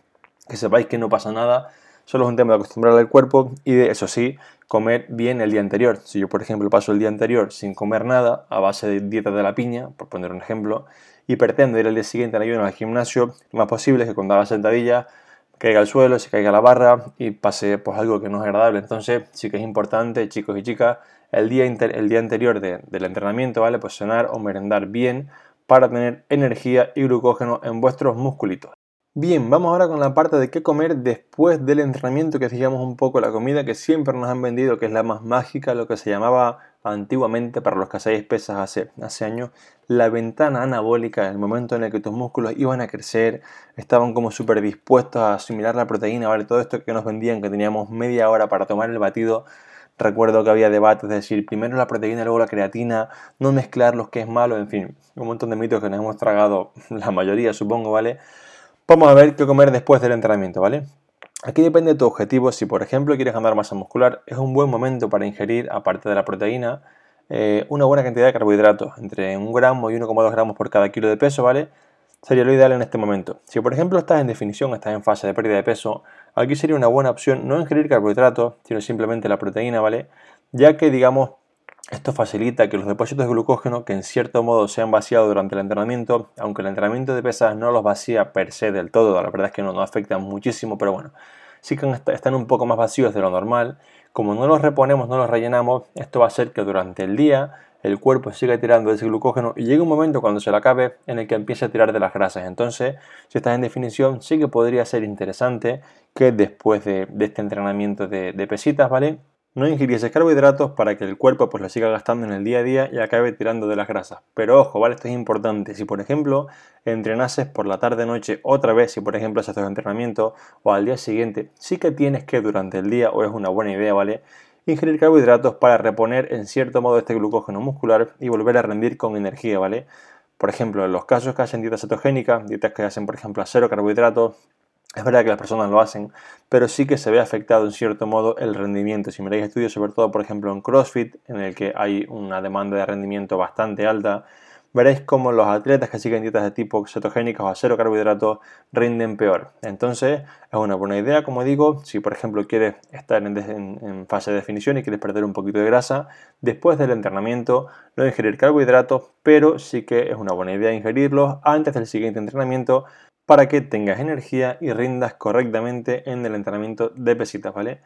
que 0.50 0.56
sepáis 0.56 0.87
que 0.87 0.98
no 0.98 1.08
pasa 1.08 1.32
nada, 1.32 1.69
solo 2.04 2.25
es 2.25 2.31
un 2.31 2.37
tema 2.37 2.52
de 2.52 2.56
acostumbrar 2.56 2.98
al 2.98 3.08
cuerpo 3.08 3.52
y 3.64 3.75
de 3.75 3.90
eso 3.90 4.08
sí, 4.08 4.37
comer 4.66 5.06
bien 5.08 5.40
el 5.40 5.52
día 5.52 5.60
anterior. 5.60 5.98
Si 6.04 6.19
yo, 6.19 6.28
por 6.28 6.42
ejemplo, 6.42 6.69
paso 6.69 6.92
el 6.92 6.98
día 6.98 7.08
anterior 7.08 7.52
sin 7.52 7.72
comer 7.72 8.04
nada, 8.04 8.46
a 8.50 8.58
base 8.58 8.88
de 8.88 9.00
dieta 9.00 9.31
de 9.31 9.42
la 9.42 9.54
piña, 9.54 9.90
por 9.96 10.08
poner 10.08 10.32
un 10.32 10.38
ejemplo, 10.38 10.87
y 11.28 11.37
pretendo 11.37 11.78
ir 11.78 11.87
al 11.87 11.94
día 11.94 12.02
siguiente 12.02 12.37
en 12.37 12.42
ayuno 12.42 12.64
al 12.64 12.72
gimnasio, 12.72 13.34
lo 13.52 13.58
más 13.58 13.69
posible 13.69 14.02
es 14.02 14.08
que 14.08 14.14
cuando 14.14 14.34
haga 14.34 14.46
sentadilla 14.46 15.06
caiga 15.58 15.81
al 15.81 15.87
suelo, 15.87 16.19
se 16.19 16.31
caiga 16.31 16.50
la 16.50 16.60
barra 16.60 17.12
y 17.19 17.31
pase 17.32 17.78
pues 17.78 17.98
algo 17.98 18.20
que 18.20 18.28
no 18.28 18.38
es 18.38 18.44
agradable. 18.44 18.81
Entonces 18.81 19.25
sí 19.32 19.50
que 19.50 19.58
es 19.58 19.62
importante, 19.62 20.28
chicos 20.28 20.56
y 20.58 20.62
chicas, 20.62 20.98
el 21.31 21.48
día, 21.48 21.64
el 21.64 22.08
día 22.08 22.19
anterior 22.19 22.60
del 22.60 23.04
entrenamiento, 23.04 23.60
¿vale? 23.60 23.78
Pues 23.78 23.94
cenar 23.96 24.31
o 24.32 24.38
merendar 24.40 24.87
bien 24.87 25.28
para 25.70 25.88
tener 25.88 26.25
energía 26.31 26.90
y 26.96 27.05
glucógeno 27.05 27.61
en 27.62 27.81
vuestros 27.81 28.17
musculitos. 28.17 28.72
Bien, 29.14 29.50
vamos 29.50 29.70
ahora 29.70 29.87
con 29.87 30.00
la 30.00 30.14
parte 30.14 30.37
de 30.37 30.50
qué 30.50 30.64
comer 30.64 30.96
después 30.96 31.64
del 31.64 31.78
entrenamiento, 31.78 32.40
que 32.40 32.49
fijamos 32.49 32.81
un 32.81 32.96
poco 32.96 33.20
la 33.20 33.31
comida 33.31 33.64
que 33.64 33.76
siempre 33.76 34.12
nos 34.19 34.28
han 34.28 34.43
vendido, 34.43 34.81
que 34.81 34.87
es 34.87 34.93
la 34.93 35.05
más 35.05 35.22
mágica, 35.22 35.75
lo 35.75 35.87
que 35.87 35.96
se 35.96 36.11
llamaba 36.11 36.58
antiguamente 36.82 37.62
para 37.62 37.76
los 37.76 37.88
que 37.88 37.99
hacéis 37.99 38.25
pesas 38.25 38.56
hace, 38.56 38.90
hace 39.00 39.25
años, 39.25 39.50
la 39.87 40.08
ventana 40.08 40.64
anabólica, 40.64 41.28
el 41.28 41.38
momento 41.38 41.76
en 41.76 41.84
el 41.84 41.93
que 41.93 42.00
tus 42.00 42.12
músculos 42.12 42.55
iban 42.56 42.81
a 42.81 42.88
crecer, 42.88 43.43
estaban 43.76 44.12
como 44.12 44.32
súper 44.32 44.61
dispuestos 44.62 45.23
a 45.23 45.34
asimilar 45.34 45.76
la 45.76 45.87
proteína, 45.87 46.26
¿vale? 46.26 46.46
Todo 46.46 46.61
esto 46.61 46.82
que 46.82 46.93
nos 46.93 47.05
vendían, 47.05 47.43
que 47.43 47.49
teníamos 47.49 47.90
media 47.90 48.28
hora 48.28 48.49
para 48.49 48.66
tomar 48.66 48.90
el 48.90 48.99
batido, 48.99 49.44
Recuerdo 50.00 50.43
que 50.43 50.49
había 50.49 50.70
debates 50.70 51.11
de 51.11 51.17
decir 51.17 51.44
primero 51.44 51.76
la 51.76 51.87
proteína, 51.87 52.25
luego 52.25 52.38
la 52.38 52.47
creatina, 52.47 53.11
no 53.38 53.52
mezclar 53.52 53.95
los 53.95 54.09
que 54.09 54.21
es 54.21 54.26
malo, 54.26 54.57
en 54.57 54.66
fin, 54.66 54.97
un 55.14 55.26
montón 55.26 55.50
de 55.50 55.57
mitos 55.57 55.83
que 55.83 55.90
nos 55.90 56.00
hemos 56.00 56.16
tragado 56.16 56.73
la 56.88 57.11
mayoría, 57.11 57.52
supongo, 57.52 57.92
¿vale? 57.92 58.19
Vamos 58.88 59.09
a 59.11 59.14
ver 59.14 59.37
qué 59.37 59.45
comer 59.47 59.71
después 59.71 60.00
del 60.00 60.12
entrenamiento, 60.12 60.62
¿vale? 60.62 60.85
Aquí 61.42 61.61
depende 61.61 61.92
de 61.92 61.99
tu 61.99 62.07
objetivo. 62.07 62.50
Si, 62.50 62.64
por 62.64 62.83
ejemplo, 62.83 63.14
quieres 63.16 63.35
ganar 63.35 63.54
masa 63.54 63.75
muscular, 63.75 64.23
es 64.26 64.38
un 64.38 64.54
buen 64.54 64.71
momento 64.71 65.11
para 65.11 65.26
ingerir, 65.26 65.69
aparte 65.71 66.09
de 66.09 66.14
la 66.14 66.25
proteína, 66.25 66.83
eh, 67.28 67.66
una 67.69 67.85
buena 67.85 68.02
cantidad 68.02 68.25
de 68.25 68.33
carbohidratos, 68.33 68.97
entre 68.97 69.37
un 69.37 69.52
gramo 69.52 69.90
y 69.90 69.97
1,2 69.97 70.33
gramos 70.33 70.57
por 70.57 70.71
cada 70.71 70.88
kilo 70.88 71.09
de 71.09 71.19
peso, 71.19 71.42
¿vale? 71.42 71.69
Sería 72.22 72.44
lo 72.44 72.52
ideal 72.52 72.72
en 72.72 72.82
este 72.82 72.98
momento. 72.98 73.40
Si 73.44 73.60
por 73.60 73.72
ejemplo 73.72 73.98
estás 73.98 74.20
en 74.20 74.26
definición, 74.26 74.74
estás 74.74 74.94
en 74.94 75.02
fase 75.02 75.26
de 75.26 75.34
pérdida 75.34 75.56
de 75.56 75.62
peso, 75.62 76.02
aquí 76.34 76.56
sería 76.56 76.76
una 76.76 76.86
buena 76.86 77.10
opción 77.10 77.48
no 77.48 77.60
ingerir 77.60 77.88
carbohidratos, 77.88 78.54
sino 78.64 78.80
simplemente 78.80 79.28
la 79.28 79.38
proteína, 79.38 79.80
¿vale? 79.80 80.08
Ya 80.52 80.76
que 80.76 80.90
digamos 80.90 81.30
esto 81.90 82.12
facilita 82.12 82.68
que 82.68 82.76
los 82.76 82.86
depósitos 82.86 83.26
de 83.26 83.32
glucógeno, 83.32 83.84
que 83.84 83.92
en 83.92 84.04
cierto 84.04 84.42
modo 84.42 84.68
se 84.68 84.80
han 84.80 84.90
vaciado 84.90 85.26
durante 85.26 85.56
el 85.56 85.60
entrenamiento, 85.62 86.30
aunque 86.38 86.62
el 86.62 86.68
entrenamiento 86.68 87.14
de 87.14 87.22
pesas 87.22 87.56
no 87.56 87.72
los 87.72 87.82
vacía 87.82 88.32
per 88.32 88.52
se 88.52 88.70
del 88.70 88.92
todo, 88.92 89.20
la 89.20 89.30
verdad 89.30 89.48
es 89.48 89.52
que 89.52 89.62
no, 89.62 89.72
no 89.72 89.80
afectan 89.80 90.22
muchísimo, 90.22 90.78
pero 90.78 90.92
bueno, 90.92 91.10
sí 91.60 91.76
que 91.76 91.90
están 92.12 92.34
un 92.34 92.46
poco 92.46 92.66
más 92.66 92.78
vacíos 92.78 93.12
de 93.14 93.20
lo 93.20 93.30
normal. 93.30 93.78
Como 94.12 94.34
no 94.34 94.46
los 94.46 94.60
reponemos, 94.60 95.08
no 95.08 95.16
los 95.16 95.30
rellenamos, 95.30 95.84
esto 95.94 96.20
va 96.20 96.26
a 96.26 96.28
hacer 96.28 96.52
que 96.52 96.62
durante 96.62 97.04
el 97.04 97.16
día 97.16 97.54
el 97.82 97.99
cuerpo 97.99 98.32
sigue 98.32 98.58
tirando 98.58 98.90
de 98.90 98.96
ese 98.96 99.06
glucógeno 99.06 99.54
y 99.56 99.64
llega 99.64 99.82
un 99.82 99.88
momento 99.88 100.20
cuando 100.20 100.40
se 100.40 100.50
le 100.50 100.56
acabe 100.56 100.96
en 101.06 101.18
el 101.18 101.26
que 101.26 101.34
empiece 101.34 101.64
a 101.64 101.68
tirar 101.70 101.92
de 101.92 102.00
las 102.00 102.12
grasas. 102.12 102.46
Entonces, 102.46 102.96
si 103.28 103.38
estás 103.38 103.54
en 103.54 103.62
definición, 103.62 104.22
sí 104.22 104.38
que 104.38 104.49
podría 104.49 104.84
ser 104.84 105.04
interesante 105.04 105.80
que 106.14 106.32
después 106.32 106.84
de, 106.84 107.08
este 107.20 107.40
entrenamiento 107.40 108.08
de, 108.08 108.46
pesitas, 108.49 108.90
¿vale? 108.90 109.18
No 109.52 109.66
ingiriese 109.66 110.12
carbohidratos 110.12 110.72
para 110.72 110.96
que 110.96 111.04
el 111.04 111.16
cuerpo 111.18 111.49
pues 111.49 111.60
lo 111.60 111.68
siga 111.68 111.88
gastando 111.88 112.25
en 112.25 112.32
el 112.32 112.44
día 112.44 112.60
a 112.60 112.62
día 112.62 112.88
y 112.92 113.00
acabe 113.00 113.32
tirando 113.32 113.66
de 113.66 113.75
las 113.75 113.88
grasas. 113.88 114.20
Pero 114.32 114.60
ojo, 114.60 114.78
¿vale? 114.78 114.94
Esto 114.94 115.08
es 115.08 115.14
importante. 115.14 115.75
Si 115.75 115.84
por 115.84 116.00
ejemplo 116.00 116.46
entrenases 116.84 117.46
por 117.46 117.66
la 117.66 117.78
tarde-noche 117.78 118.38
otra 118.44 118.72
vez, 118.75 118.92
si 118.92 119.00
por 119.00 119.16
ejemplo 119.16 119.40
haces 119.40 119.54
tu 119.54 119.60
entrenamiento 119.60 120.34
o 120.62 120.72
al 120.72 120.84
día 120.84 120.96
siguiente, 120.96 121.50
sí 121.54 121.78
que 121.78 121.90
tienes 121.90 122.25
que 122.25 122.40
durante 122.40 122.78
el 122.78 122.90
día, 122.90 123.10
o 123.10 123.25
es 123.25 123.30
una 123.30 123.49
buena 123.49 123.72
idea, 123.72 123.92
¿vale? 123.92 124.22
Ingerir 124.67 124.99
carbohidratos 125.00 125.57
para 125.57 125.79
reponer 125.79 126.33
en 126.33 126.47
cierto 126.47 126.83
modo 126.83 126.99
este 126.99 127.14
glucógeno 127.14 127.61
muscular 127.61 128.14
y 128.21 128.29
volver 128.29 128.57
a 128.59 128.62
rendir 128.62 128.97
con 128.97 129.17
energía, 129.17 129.59
¿vale? 129.59 129.87
Por 130.38 130.50
ejemplo, 130.50 130.85
en 130.85 130.93
los 130.93 131.05
casos 131.05 131.35
que 131.35 131.43
hacen 131.43 131.61
dieta 131.61 131.79
cetogénica, 131.79 132.43
dietas 132.47 132.73
que 132.73 132.83
hacen 132.83 133.07
por 133.07 133.14
ejemplo 133.14 133.43
a 133.43 133.47
cero 133.47 133.69
carbohidratos, 133.69 134.37
Es 134.95 135.05
verdad 135.05 135.23
que 135.23 135.29
las 135.29 135.38
personas 135.38 135.71
lo 135.71 135.81
hacen, 135.81 136.12
pero 136.49 136.67
sí 136.67 136.85
que 136.87 136.99
se 136.99 137.12
ve 137.12 137.21
afectado 137.21 137.64
en 137.64 137.73
cierto 137.73 138.07
modo 138.09 138.37
el 138.38 138.55
rendimiento. 138.57 139.12
Si 139.12 139.23
miráis 139.23 139.45
estudios, 139.45 139.73
sobre 139.73 139.93
todo 139.93 140.11
por 140.11 140.21
ejemplo 140.21 140.52
en 140.52 140.62
CrossFit, 140.62 141.14
en 141.29 141.37
el 141.40 141.55
que 141.55 141.73
hay 141.76 142.07
una 142.09 142.43
demanda 142.43 142.76
de 142.76 142.87
rendimiento 142.87 143.38
bastante 143.38 143.87
alta, 143.87 144.26
veréis 144.72 145.00
cómo 145.00 145.32
los 145.32 145.46
atletas 145.46 145.90
que 145.90 145.98
siguen 145.98 146.22
dietas 146.22 146.42
de 146.44 146.50
tipo 146.50 146.86
cetogénicas 146.86 147.44
o 147.44 147.48
a 147.48 147.54
cero 147.54 147.76
carbohidratos 147.76 148.38
rinden 148.72 149.16
peor. 149.16 149.52
Entonces, 149.62 150.22
es 150.50 150.58
una 150.58 150.74
buena 150.74 150.96
idea, 150.98 151.24
como 151.24 151.44
digo, 151.44 151.82
si 151.84 152.00
por 152.00 152.12
ejemplo 152.12 152.46
quieres 152.46 152.76
estar 152.92 153.22
en, 153.22 154.06
fase 154.08 154.30
de 154.30 154.36
definición 154.36 154.78
y 154.78 154.82
quieres 154.82 155.00
perder 155.00 155.24
un 155.24 155.32
poquito 155.32 155.58
de 155.58 155.66
grasa, 155.66 156.08
después 156.40 156.78
del 156.78 156.90
entrenamiento 156.90 157.66
no 157.96 158.06
ingerir 158.06 158.36
carbohidratos, 158.36 159.10
pero 159.22 159.58
sí 159.58 159.82
que 159.82 160.10
es 160.10 160.16
una 160.16 160.32
buena 160.32 160.52
idea 160.52 160.72
ingerirlos 160.72 161.38
antes 161.42 161.74
del 161.74 161.86
siguiente 161.86 162.18
entrenamiento 162.18 162.84
para 163.26 163.48
que 163.48 163.60
tengas 163.60 164.00
energía 164.00 164.58
y 164.60 164.72
rindas 164.72 165.14
correctamente 165.14 166.10
en 166.10 166.26
el 166.26 166.34
entrenamiento 166.34 166.90
de 166.96 167.14
pesitas, 167.14 167.54
¿vale? 167.54 167.80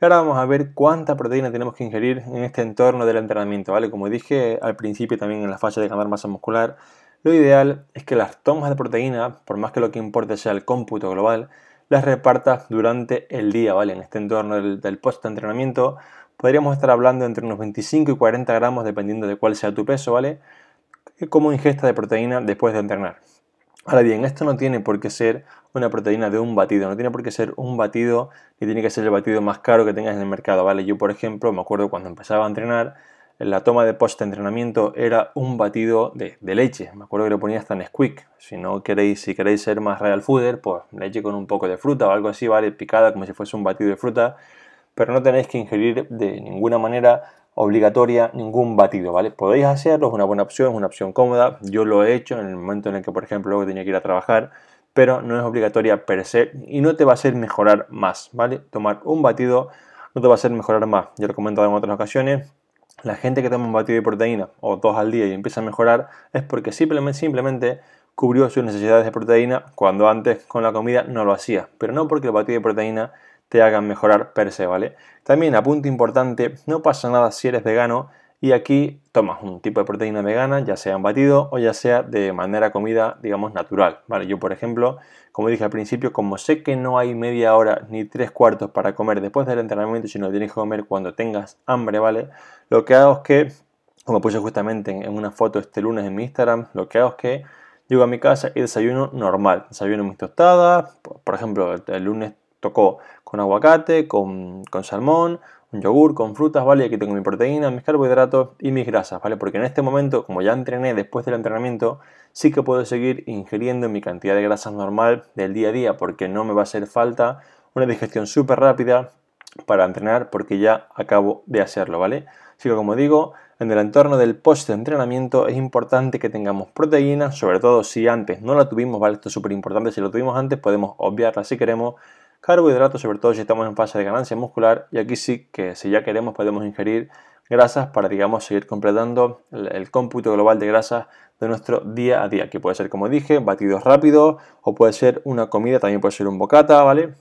Y 0.00 0.04
ahora 0.06 0.16
vamos 0.16 0.38
a 0.38 0.46
ver 0.46 0.72
cuánta 0.72 1.14
proteína 1.14 1.52
tenemos 1.52 1.74
que 1.74 1.84
ingerir 1.84 2.22
en 2.26 2.42
este 2.42 2.62
entorno 2.62 3.04
del 3.04 3.18
entrenamiento, 3.18 3.72
¿vale? 3.72 3.90
Como 3.90 4.08
dije 4.08 4.58
al 4.62 4.74
principio 4.74 5.18
también 5.18 5.42
en 5.42 5.50
la 5.50 5.58
fase 5.58 5.82
de 5.82 5.88
ganar 5.88 6.08
masa 6.08 6.26
muscular, 6.26 6.78
lo 7.22 7.34
ideal 7.34 7.84
es 7.92 8.04
que 8.04 8.16
las 8.16 8.42
tomas 8.42 8.70
de 8.70 8.76
proteína, 8.76 9.40
por 9.44 9.58
más 9.58 9.72
que 9.72 9.80
lo 9.80 9.90
que 9.90 9.98
importe 9.98 10.38
sea 10.38 10.52
el 10.52 10.64
cómputo 10.64 11.10
global, 11.10 11.50
las 11.90 12.02
repartas 12.02 12.66
durante 12.70 13.26
el 13.36 13.52
día, 13.52 13.74
¿vale? 13.74 13.92
En 13.92 14.00
este 14.00 14.16
entorno 14.16 14.62
del, 14.78 14.98
post-entrenamiento 14.98 15.98
podríamos 16.38 16.74
estar 16.74 16.90
hablando 16.90 17.26
entre 17.26 17.44
unos 17.44 17.58
25 17.58 18.12
y 18.12 18.16
40 18.16 18.54
gramos 18.54 18.86
dependiendo 18.86 19.26
de 19.26 19.36
cuál 19.36 19.54
sea 19.54 19.74
tu 19.74 19.84
peso, 19.84 20.14
¿vale? 20.14 20.40
Como 21.28 21.52
ingesta 21.52 21.86
de 21.86 21.92
proteína 21.92 22.40
después 22.40 22.72
de 22.72 22.80
entrenar. 22.80 23.20
Ahora 23.86 24.02
bien, 24.02 24.24
esto 24.24 24.44
no 24.44 24.56
tiene 24.56 24.80
por 24.80 25.00
qué 25.00 25.08
ser 25.08 25.44
una 25.72 25.88
proteína 25.88 26.28
de 26.28 26.38
un 26.38 26.54
batido, 26.54 26.88
no 26.88 26.96
tiene 26.96 27.10
por 27.10 27.22
qué 27.22 27.30
ser 27.30 27.54
un 27.56 27.76
batido 27.78 28.28
ni 28.60 28.66
tiene 28.66 28.82
que 28.82 28.90
ser 28.90 29.04
el 29.04 29.10
batido 29.10 29.40
más 29.40 29.60
caro 29.60 29.86
que 29.86 29.94
tengas 29.94 30.14
en 30.14 30.20
el 30.20 30.26
mercado, 30.26 30.64
¿vale? 30.64 30.84
Yo, 30.84 30.98
por 30.98 31.10
ejemplo, 31.10 31.50
me 31.52 31.62
acuerdo 31.62 31.88
cuando 31.88 32.08
empezaba 32.08 32.44
a 32.44 32.48
entrenar, 32.48 32.96
la 33.38 33.64
toma 33.64 33.86
de 33.86 33.94
post-entrenamiento 33.94 34.92
era 34.96 35.30
un 35.34 35.56
batido 35.56 36.12
de, 36.14 36.36
leche. 36.42 36.90
Me 36.94 37.04
acuerdo 37.04 37.24
que 37.24 37.30
lo 37.30 37.40
ponía 37.40 37.58
hasta 37.58 37.72
en 37.72 37.86
Squeak. 37.86 38.28
Si 38.36 38.58
no 38.58 38.82
queréis, 38.82 39.22
si 39.22 39.34
queréis 39.34 39.62
ser 39.62 39.80
más 39.80 39.98
real 39.98 40.20
fooder, 40.20 40.60
pues 40.60 40.82
leche 40.92 41.22
con 41.22 41.34
un 41.34 41.46
poco 41.46 41.66
de 41.66 41.78
fruta 41.78 42.06
o 42.06 42.10
algo 42.10 42.28
así, 42.28 42.48
¿vale? 42.48 42.70
Picada 42.70 43.14
como 43.14 43.24
si 43.24 43.32
fuese 43.32 43.56
un 43.56 43.64
batido 43.64 43.88
de 43.88 43.96
fruta. 43.96 44.36
Pero 44.94 45.14
no 45.14 45.22
tenéis 45.22 45.46
que 45.46 45.56
ingerir 45.56 46.06
de 46.10 46.38
ninguna 46.42 46.76
manera 46.76 47.22
obligatoria 47.54 48.30
ningún 48.34 48.76
batido, 48.76 49.12
¿vale? 49.12 49.30
Podéis 49.30 49.66
hacerlo, 49.66 50.08
es 50.08 50.14
una 50.14 50.24
buena 50.24 50.42
opción, 50.42 50.70
es 50.70 50.76
una 50.76 50.86
opción 50.86 51.12
cómoda. 51.12 51.58
Yo 51.62 51.84
lo 51.84 52.04
he 52.04 52.14
hecho 52.14 52.38
en 52.38 52.48
el 52.48 52.56
momento 52.56 52.88
en 52.88 52.96
el 52.96 53.02
que, 53.02 53.12
por 53.12 53.24
ejemplo, 53.24 53.50
luego 53.50 53.66
tenía 53.66 53.84
que 53.84 53.90
ir 53.90 53.96
a 53.96 54.02
trabajar, 54.02 54.50
pero 54.92 55.22
no 55.22 55.38
es 55.38 55.44
obligatoria 55.44 56.06
per 56.06 56.24
se 56.24 56.52
y 56.66 56.80
no 56.80 56.96
te 56.96 57.04
va 57.04 57.12
a 57.12 57.14
hacer 57.14 57.34
mejorar 57.34 57.86
más, 57.90 58.30
¿vale? 58.32 58.58
Tomar 58.58 59.00
un 59.04 59.22
batido 59.22 59.68
no 60.14 60.20
te 60.20 60.26
va 60.26 60.34
a 60.34 60.36
hacer 60.36 60.50
mejorar 60.50 60.86
más. 60.86 61.06
Ya 61.16 61.26
lo 61.26 61.32
he 61.32 61.36
comentado 61.36 61.68
en 61.68 61.74
otras 61.74 61.94
ocasiones. 61.94 62.52
La 63.02 63.14
gente 63.14 63.42
que 63.42 63.48
toma 63.48 63.66
un 63.66 63.72
batido 63.72 63.96
de 63.96 64.02
proteína 64.02 64.50
o 64.60 64.76
dos 64.76 64.96
al 64.96 65.10
día 65.10 65.26
y 65.26 65.32
empieza 65.32 65.60
a 65.60 65.64
mejorar 65.64 66.08
es 66.32 66.42
porque 66.42 66.72
simplemente, 66.72 67.18
simplemente 67.18 67.80
cubrió 68.14 68.50
sus 68.50 68.62
necesidades 68.62 69.06
de 69.06 69.12
proteína 69.12 69.66
cuando 69.74 70.08
antes 70.08 70.44
con 70.44 70.62
la 70.62 70.72
comida 70.72 71.04
no 71.04 71.24
lo 71.24 71.32
hacía. 71.32 71.68
Pero 71.78 71.92
no 71.92 72.08
porque 72.08 72.26
el 72.26 72.34
batido 72.34 72.58
de 72.58 72.62
proteína 72.62 73.12
te 73.50 73.60
hagan 73.62 73.86
mejorar 73.86 74.32
per 74.32 74.52
se, 74.52 74.64
¿vale? 74.64 74.96
También, 75.24 75.54
a 75.54 75.62
punto 75.62 75.88
importante, 75.88 76.54
no 76.66 76.80
pasa 76.80 77.10
nada 77.10 77.30
si 77.32 77.48
eres 77.48 77.62
vegano 77.62 78.08
y 78.40 78.52
aquí 78.52 79.02
tomas 79.12 79.42
un 79.42 79.60
tipo 79.60 79.80
de 79.80 79.86
proteína 79.86 80.22
vegana, 80.22 80.60
ya 80.60 80.76
sea 80.76 80.94
en 80.94 81.02
batido 81.02 81.50
o 81.52 81.58
ya 81.58 81.74
sea 81.74 82.02
de 82.02 82.32
manera 82.32 82.70
comida, 82.70 83.18
digamos, 83.22 83.52
natural, 83.52 84.00
¿vale? 84.06 84.26
Yo, 84.26 84.38
por 84.38 84.52
ejemplo, 84.52 84.98
como 85.32 85.48
dije 85.48 85.64
al 85.64 85.70
principio, 85.70 86.12
como 86.12 86.38
sé 86.38 86.62
que 86.62 86.76
no 86.76 86.98
hay 86.98 87.14
media 87.14 87.54
hora 87.56 87.86
ni 87.90 88.04
tres 88.04 88.30
cuartos 88.30 88.70
para 88.70 88.94
comer 88.94 89.20
después 89.20 89.46
del 89.46 89.58
entrenamiento, 89.58 90.08
sino 90.08 90.30
tienes 90.30 90.50
que 90.50 90.54
comer 90.54 90.84
cuando 90.84 91.12
tengas 91.14 91.58
hambre, 91.66 91.98
¿vale? 91.98 92.30
Lo 92.70 92.84
que 92.84 92.94
hago 92.94 93.14
es 93.14 93.18
que, 93.18 93.52
como 94.04 94.20
puse 94.20 94.38
justamente 94.38 94.92
en 94.92 95.12
una 95.12 95.32
foto 95.32 95.58
este 95.58 95.82
lunes 95.82 96.06
en 96.06 96.14
mi 96.14 96.22
Instagram, 96.22 96.68
lo 96.72 96.88
que 96.88 96.98
hago 96.98 97.10
es 97.10 97.14
que 97.16 97.44
llego 97.88 98.04
a 98.04 98.06
mi 98.06 98.20
casa 98.20 98.52
y 98.54 98.60
desayuno 98.60 99.10
normal. 99.12 99.66
Desayuno 99.68 100.04
mis 100.04 100.16
tostadas, 100.16 100.96
por 101.02 101.34
ejemplo, 101.34 101.74
el 101.74 102.04
lunes 102.04 102.32
tocó 102.60 102.98
con 103.24 103.40
aguacate, 103.40 104.06
con, 104.06 104.64
salmón, 104.82 105.40
un 105.72 105.80
yogur, 105.80 106.14
con 106.14 106.34
frutas, 106.34 106.64
¿vale? 106.64 106.84
Aquí 106.84 106.98
tengo 106.98 107.14
mi 107.14 107.20
proteína, 107.20 107.70
mis 107.70 107.82
carbohidratos 107.82 108.50
y 108.58 108.72
mis 108.72 108.86
grasas, 108.86 109.20
¿vale? 109.22 109.36
Porque 109.36 109.58
en 109.58 109.64
este 109.64 109.82
momento, 109.82 110.24
como 110.24 110.42
ya 110.42 110.52
entrené 110.52 110.94
después 110.94 111.24
del 111.24 111.34
entrenamiento, 111.34 112.00
sí 112.32 112.50
que 112.52 112.62
puedo 112.62 112.84
seguir 112.84 113.24
ingiriendo 113.26 113.88
mi 113.88 114.00
cantidad 114.00 114.34
de 114.34 114.42
grasas 114.42 114.72
normal 114.72 115.24
del 115.34 115.54
día 115.54 115.70
a 115.70 115.72
día, 115.72 115.96
porque 115.96 116.28
no 116.28 116.44
me 116.44 116.54
va 116.54 116.60
a 116.60 116.64
hacer 116.64 116.86
falta 116.86 117.40
una 117.74 117.86
digestión 117.86 118.26
súper 118.26 118.60
rápida 118.60 119.10
para 119.66 119.84
entrenar, 119.84 120.30
porque 120.30 120.58
ya 120.58 120.88
acabo 120.94 121.42
de 121.46 121.60
hacerlo, 121.60 121.98
¿vale? 121.98 122.26
Así 122.58 122.68
que 122.68 122.74
como 122.74 122.94
digo, 122.94 123.32
en 123.58 123.70
el 123.70 123.78
entorno 123.78 124.16
del 124.16 124.36
post-entrenamiento 124.36 125.46
es 125.46 125.56
importante 125.56 126.18
que 126.18 126.30
tengamos 126.30 126.68
proteína, 126.68 127.30
sobre 127.32 127.60
todo 127.60 127.84
si 127.84 128.08
antes 128.08 128.42
no 128.42 128.54
la 128.54 128.68
tuvimos, 128.68 129.00
¿vale? 129.00 129.14
Esto 129.14 129.28
es 129.28 129.32
súper 129.34 129.52
importante, 129.52 129.92
si 129.92 130.00
lo 130.00 130.10
tuvimos 130.10 130.36
antes 130.36 130.58
podemos 130.58 130.94
obviarla 130.98 131.44
si 131.44 131.56
queremos, 131.56 131.94
carbohidratos, 132.40 133.00
sobre 133.00 133.18
todo 133.18 133.34
si 133.34 133.40
estamos 133.40 133.66
en 133.66 133.76
fase 133.76 133.98
de 133.98 134.04
ganancia 134.04 134.36
muscular, 134.36 134.88
y 134.90 134.98
aquí 134.98 135.16
sí 135.16 135.48
que 135.52 135.74
si 135.74 135.90
ya 135.90 136.02
queremos 136.04 136.34
podemos 136.34 136.64
ingerir 136.64 137.10
grasas 137.50 137.88
para, 137.88 138.08
digamos, 138.08 138.44
seguir 138.44 138.66
completando 138.66 139.42
el, 139.50 139.90
cómputo 139.90 140.32
global 140.32 140.58
de 140.58 140.66
grasas 140.68 141.06
de 141.40 141.48
nuestro 141.48 141.80
día 141.80 142.22
a 142.22 142.28
día, 142.28 142.48
que 142.48 142.60
puede 142.60 142.76
ser, 142.76 142.88
como 142.88 143.08
dije, 143.08 143.40
batidos 143.40 143.82
rápidos, 143.84 144.40
o 144.62 144.74
puede 144.74 144.92
ser 144.92 145.20
una 145.24 145.50
comida, 145.50 145.80
también 145.80 146.00
puede 146.00 146.12
ser 146.12 146.28
un 146.28 146.38
bocata, 146.38 146.82
¿vale? 146.84 147.14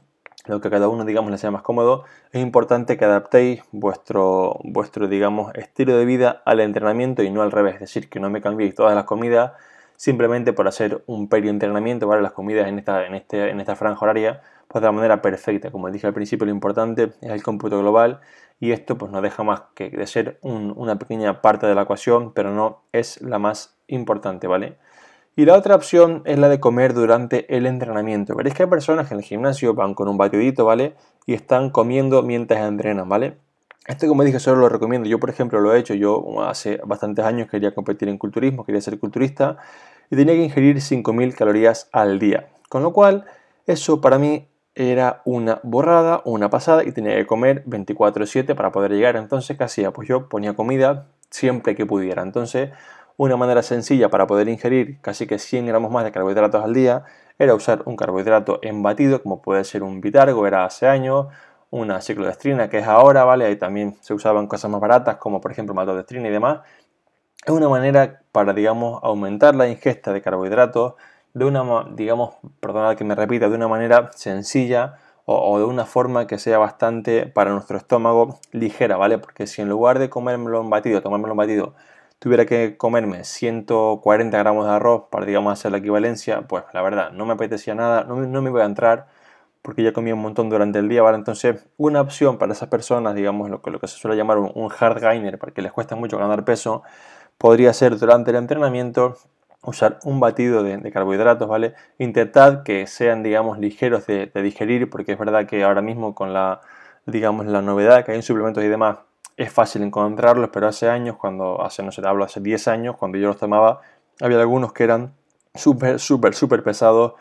Lo 0.46 0.62
que 0.62 0.70
cada 0.70 0.88
uno, 0.88 1.04
digamos, 1.04 1.32
le 1.32 1.38
sea 1.38 1.52
más 1.52 1.64
cómodo. 1.64 2.06
Es 2.32 2.42
importante 2.42 2.96
que 2.98 3.06
adaptéis 3.06 3.62
vuestro, 3.72 4.60
vuestro, 4.64 5.08
digamos, 5.08 5.54
estilo 5.56 5.98
de 5.98 6.06
vida 6.06 6.42
al 6.46 6.60
entrenamiento 6.60 7.24
y 7.24 7.32
no 7.32 7.42
al 7.42 7.52
revés, 7.52 7.76
es 7.76 7.82
decir, 7.82 8.10
que 8.10 8.20
no 8.20 8.30
me 8.30 8.42
cambiéis 8.42 8.76
todas 8.76 8.96
las 8.96 9.06
comidas 9.06 9.54
simplemente 10.00 10.54
por 10.54 10.66
hacer 10.66 11.04
un 11.08 11.28
entrenamiento, 11.30 12.08
¿vale? 12.08 12.22
Las 12.22 12.32
comidas 12.32 12.70
en 12.70 12.80
esta, 12.80 13.06
en 13.06 13.16
este, 13.16 13.50
en 13.50 13.60
esta 13.60 13.76
franja 13.76 14.06
horaria 14.06 14.42
pues 14.70 14.82
de 14.82 14.88
la 14.88 14.94
manera 14.94 15.22
perfecta. 15.22 15.72
Como 15.72 15.92
dije 15.92 16.08
al 16.08 16.14
principio, 16.14 16.46
lo 16.46 16.54
importante 16.54 17.12
es 17.20 17.30
el 17.30 17.44
cómputo 17.44 17.78
global 17.80 18.22
y 18.62 18.72
esto 18.72 18.98
pues 18.98 19.12
no 19.12 19.22
deja 19.22 19.44
más 19.44 19.64
que 19.76 19.90
de 19.90 20.08
ser 20.08 20.40
una 20.42 20.98
pequeña 20.98 21.42
parte 21.42 21.68
de 21.68 21.76
la 21.76 21.82
ecuación, 21.82 22.32
pero 22.34 22.54
no 22.54 22.84
es 22.94 23.22
la 23.22 23.40
más 23.40 23.78
importante, 23.88 24.48
¿vale? 24.48 24.78
Y 25.36 25.44
la 25.44 25.58
otra 25.58 25.76
opción 25.76 26.22
es 26.24 26.40
la 26.40 26.48
de 26.48 26.62
comer 26.62 26.94
durante 26.94 27.54
el 27.54 27.66
entrenamiento. 27.66 28.36
Veréis 28.36 28.56
que 28.56 28.64
hay 28.64 28.70
personas 28.70 29.10
que 29.10 29.16
en 29.16 29.20
el 29.20 29.26
gimnasio 29.26 29.74
van 29.74 29.96
con 29.96 30.08
un 30.08 30.18
batidito, 30.18 30.64
¿vale? 30.64 30.94
Y 31.26 31.34
están 31.34 31.72
comiendo 31.72 32.24
mientras 32.24 32.62
entrenan, 32.62 33.10
¿vale? 33.10 33.36
Esto, 33.90 34.08
como 34.08 34.24
dije, 34.24 34.40
solo 34.40 34.62
lo 34.62 34.70
recomiendo. 34.70 35.10
Yo, 35.10 35.20
por 35.20 35.32
ejemplo, 35.32 35.60
lo 35.60 35.74
he 35.74 35.80
hecho. 35.80 35.96
Yo 35.96 36.44
hace 36.44 36.80
bastantes 36.86 37.26
años 37.26 37.50
quería 37.50 37.74
competir 37.74 38.08
en 38.08 38.20
culturismo, 38.20 38.64
quería 38.64 38.80
ser 38.82 39.00
culturista 39.00 39.58
y 40.12 40.16
tenía 40.16 40.36
que 40.36 40.44
ingerir 40.44 40.80
5.000 40.80 41.34
calorías 41.36 41.90
al 41.92 42.20
día. 42.20 42.50
Con 42.70 42.84
lo 42.84 42.94
cual, 42.94 43.26
eso 43.66 44.00
para 44.00 44.20
mí 44.20 44.48
era 44.76 45.24
una 45.26 45.60
borrada, 45.64 46.22
una 46.26 46.52
pasada 46.52 46.84
y 46.84 46.92
tenía 46.92 47.16
que 47.16 47.26
comer 47.26 47.64
24/7 47.66 48.54
para 48.54 48.72
poder 48.72 48.92
llegar. 48.92 49.16
Entonces, 49.16 49.58
¿qué 49.58 49.64
hacía? 49.64 49.90
Pues 49.90 50.08
yo 50.08 50.30
ponía 50.30 50.54
comida 50.54 51.08
siempre 51.32 51.76
que 51.76 51.88
pudiera. 51.88 52.22
Entonces, 52.22 52.70
una 53.18 53.38
manera 53.38 53.64
sencilla 53.64 54.10
para 54.10 54.28
poder 54.28 54.50
ingerir 54.50 55.02
casi 55.02 55.26
que 55.26 55.40
100 55.40 55.66
gramos 55.66 55.92
más 55.92 56.04
de 56.04 56.12
carbohidratos 56.12 56.64
al 56.64 56.76
día 56.76 57.06
era 57.40 57.56
usar 57.56 57.82
un 57.86 57.96
carbohidrato 57.96 58.60
embatido, 58.62 59.24
como 59.24 59.42
puede 59.42 59.64
ser 59.64 59.82
un 59.82 60.00
bitargo, 60.00 60.46
era 60.46 60.66
hace 60.66 60.88
años, 60.88 61.26
una 61.72 62.02
ciclodestrina, 62.02 62.70
que 62.70 62.80
es 62.80 62.88
ahora, 62.88 63.24
¿vale? 63.26 63.46
Ahí 63.46 63.56
también 63.56 63.98
se 64.02 64.14
usaban 64.14 64.48
cosas 64.48 64.72
más 64.72 64.82
baratas, 64.82 65.18
como 65.18 65.42
por 65.42 65.52
ejemplo 65.52 65.76
maltodextrina 65.76 66.28
y 66.28 66.32
demás. 66.32 66.60
Es 67.46 67.52
una 67.52 67.70
manera 67.70 68.22
para, 68.32 68.54
digamos, 68.54 69.00
aumentar 69.04 69.56
la 69.56 69.68
ingesta 69.70 70.12
de 70.14 70.22
carbohidratos 70.22 70.96
de 71.34 71.46
una, 71.46 71.86
digamos, 71.92 72.36
perdonad 72.60 72.98
que 72.98 73.04
me 73.04 73.16
repita, 73.16 73.50
de 73.50 73.56
una 73.56 73.68
manera 73.68 74.12
sencilla 74.16 74.98
o, 75.26 75.60
de 75.60 75.66
una 75.66 75.86
forma 75.86 76.26
que 76.26 76.40
sea 76.40 76.58
bastante 76.58 77.28
para 77.28 77.52
nuestro 77.52 77.78
estómago 77.78 78.40
ligera, 78.52 78.98
¿vale? 78.98 79.20
Porque 79.20 79.46
si 79.46 79.62
en 79.62 79.70
lugar 79.70 80.00
de 80.00 80.10
comérmelo 80.10 80.62
en 80.62 80.70
batido, 80.72 81.02
tomármelo 81.02 81.34
en 81.34 81.38
batido, 81.38 81.76
tuviera 82.18 82.46
que 82.46 82.78
comerme 82.78 83.24
140 83.24 84.38
gramos 84.38 84.66
de 84.66 84.72
arroz 84.72 85.04
para, 85.12 85.26
digamos, 85.26 85.54
hacer 85.54 85.72
la 85.72 85.78
equivalencia, 85.78 86.42
pues 86.48 86.64
la 86.74 86.82
verdad, 86.82 87.12
no 87.12 87.26
me 87.28 87.34
apetecía 87.34 87.76
nada, 87.76 88.04
no, 88.06 88.16
no 88.16 88.42
me 88.42 88.50
voy 88.50 88.62
a 88.62 88.66
entrar 88.66 89.08
porque 89.62 89.84
ya 89.84 89.94
comí 89.94 90.12
un 90.12 90.20
montón 90.20 90.50
durante 90.50 90.80
el 90.80 90.88
día, 90.88 91.02
¿vale? 91.02 91.18
Entonces, 91.18 91.66
una 91.78 92.02
opción 92.02 92.38
para 92.38 92.54
esas 92.54 92.70
personas, 92.70 93.16
digamos, 93.16 93.50
lo 93.50 93.62
que, 93.62 93.72
lo 93.72 93.80
que 93.80 93.88
se 93.88 93.98
suele 93.98 94.16
llamar 94.16 94.38
un, 94.38 94.72
hard 94.78 95.00
gainer, 95.02 95.38
porque 95.38 95.62
les 95.62 95.72
cuesta 95.72 95.96
mucho 95.96 96.18
ganar 96.18 96.46
peso, 96.46 96.84
podría 97.38 97.74
ser 97.74 97.98
durante 97.98 98.32
el 98.32 98.38
entrenamiento 98.38 99.18
usar 99.64 100.00
un 100.06 100.20
batido 100.20 100.64
de, 100.64 100.92
carbohidratos, 100.92 101.48
¿vale? 101.48 101.74
Intentad 101.98 102.64
que 102.64 102.88
sean, 102.88 103.24
digamos, 103.24 103.60
ligeros 103.60 104.08
de, 104.08 104.32
digerir, 104.34 104.90
porque 104.90 105.14
es 105.14 105.20
verdad 105.20 105.46
que 105.46 105.64
ahora 105.64 105.82
mismo 105.82 106.16
con 106.16 106.34
la, 106.34 106.62
digamos, 107.06 107.46
la 107.46 107.62
novedad 107.62 108.06
que 108.06 108.12
hay 108.12 108.18
en 108.18 108.24
suplementos 108.24 108.64
y 108.64 108.68
demás, 108.68 109.00
es 109.36 109.52
fácil 109.52 109.84
encontrarlos, 109.84 110.50
pero 110.52 110.68
hace 110.68 110.90
años, 110.90 111.18
cuando, 111.18 111.62
hace, 111.62 111.84
no 111.84 111.92
sé, 111.92 112.02
hablo 112.06 112.24
hace 112.26 112.40
10 112.42 112.68
años, 112.70 112.96
cuando 112.98 113.18
yo 113.18 113.28
los 113.28 113.38
tomaba, 113.38 113.82
había 114.22 114.40
algunos 114.40 114.74
que 114.74 114.84
eran 114.84 115.14
súper, 115.56 116.00
súper, 116.00 116.34
súper 116.34 116.64
pesados, 116.64 117.14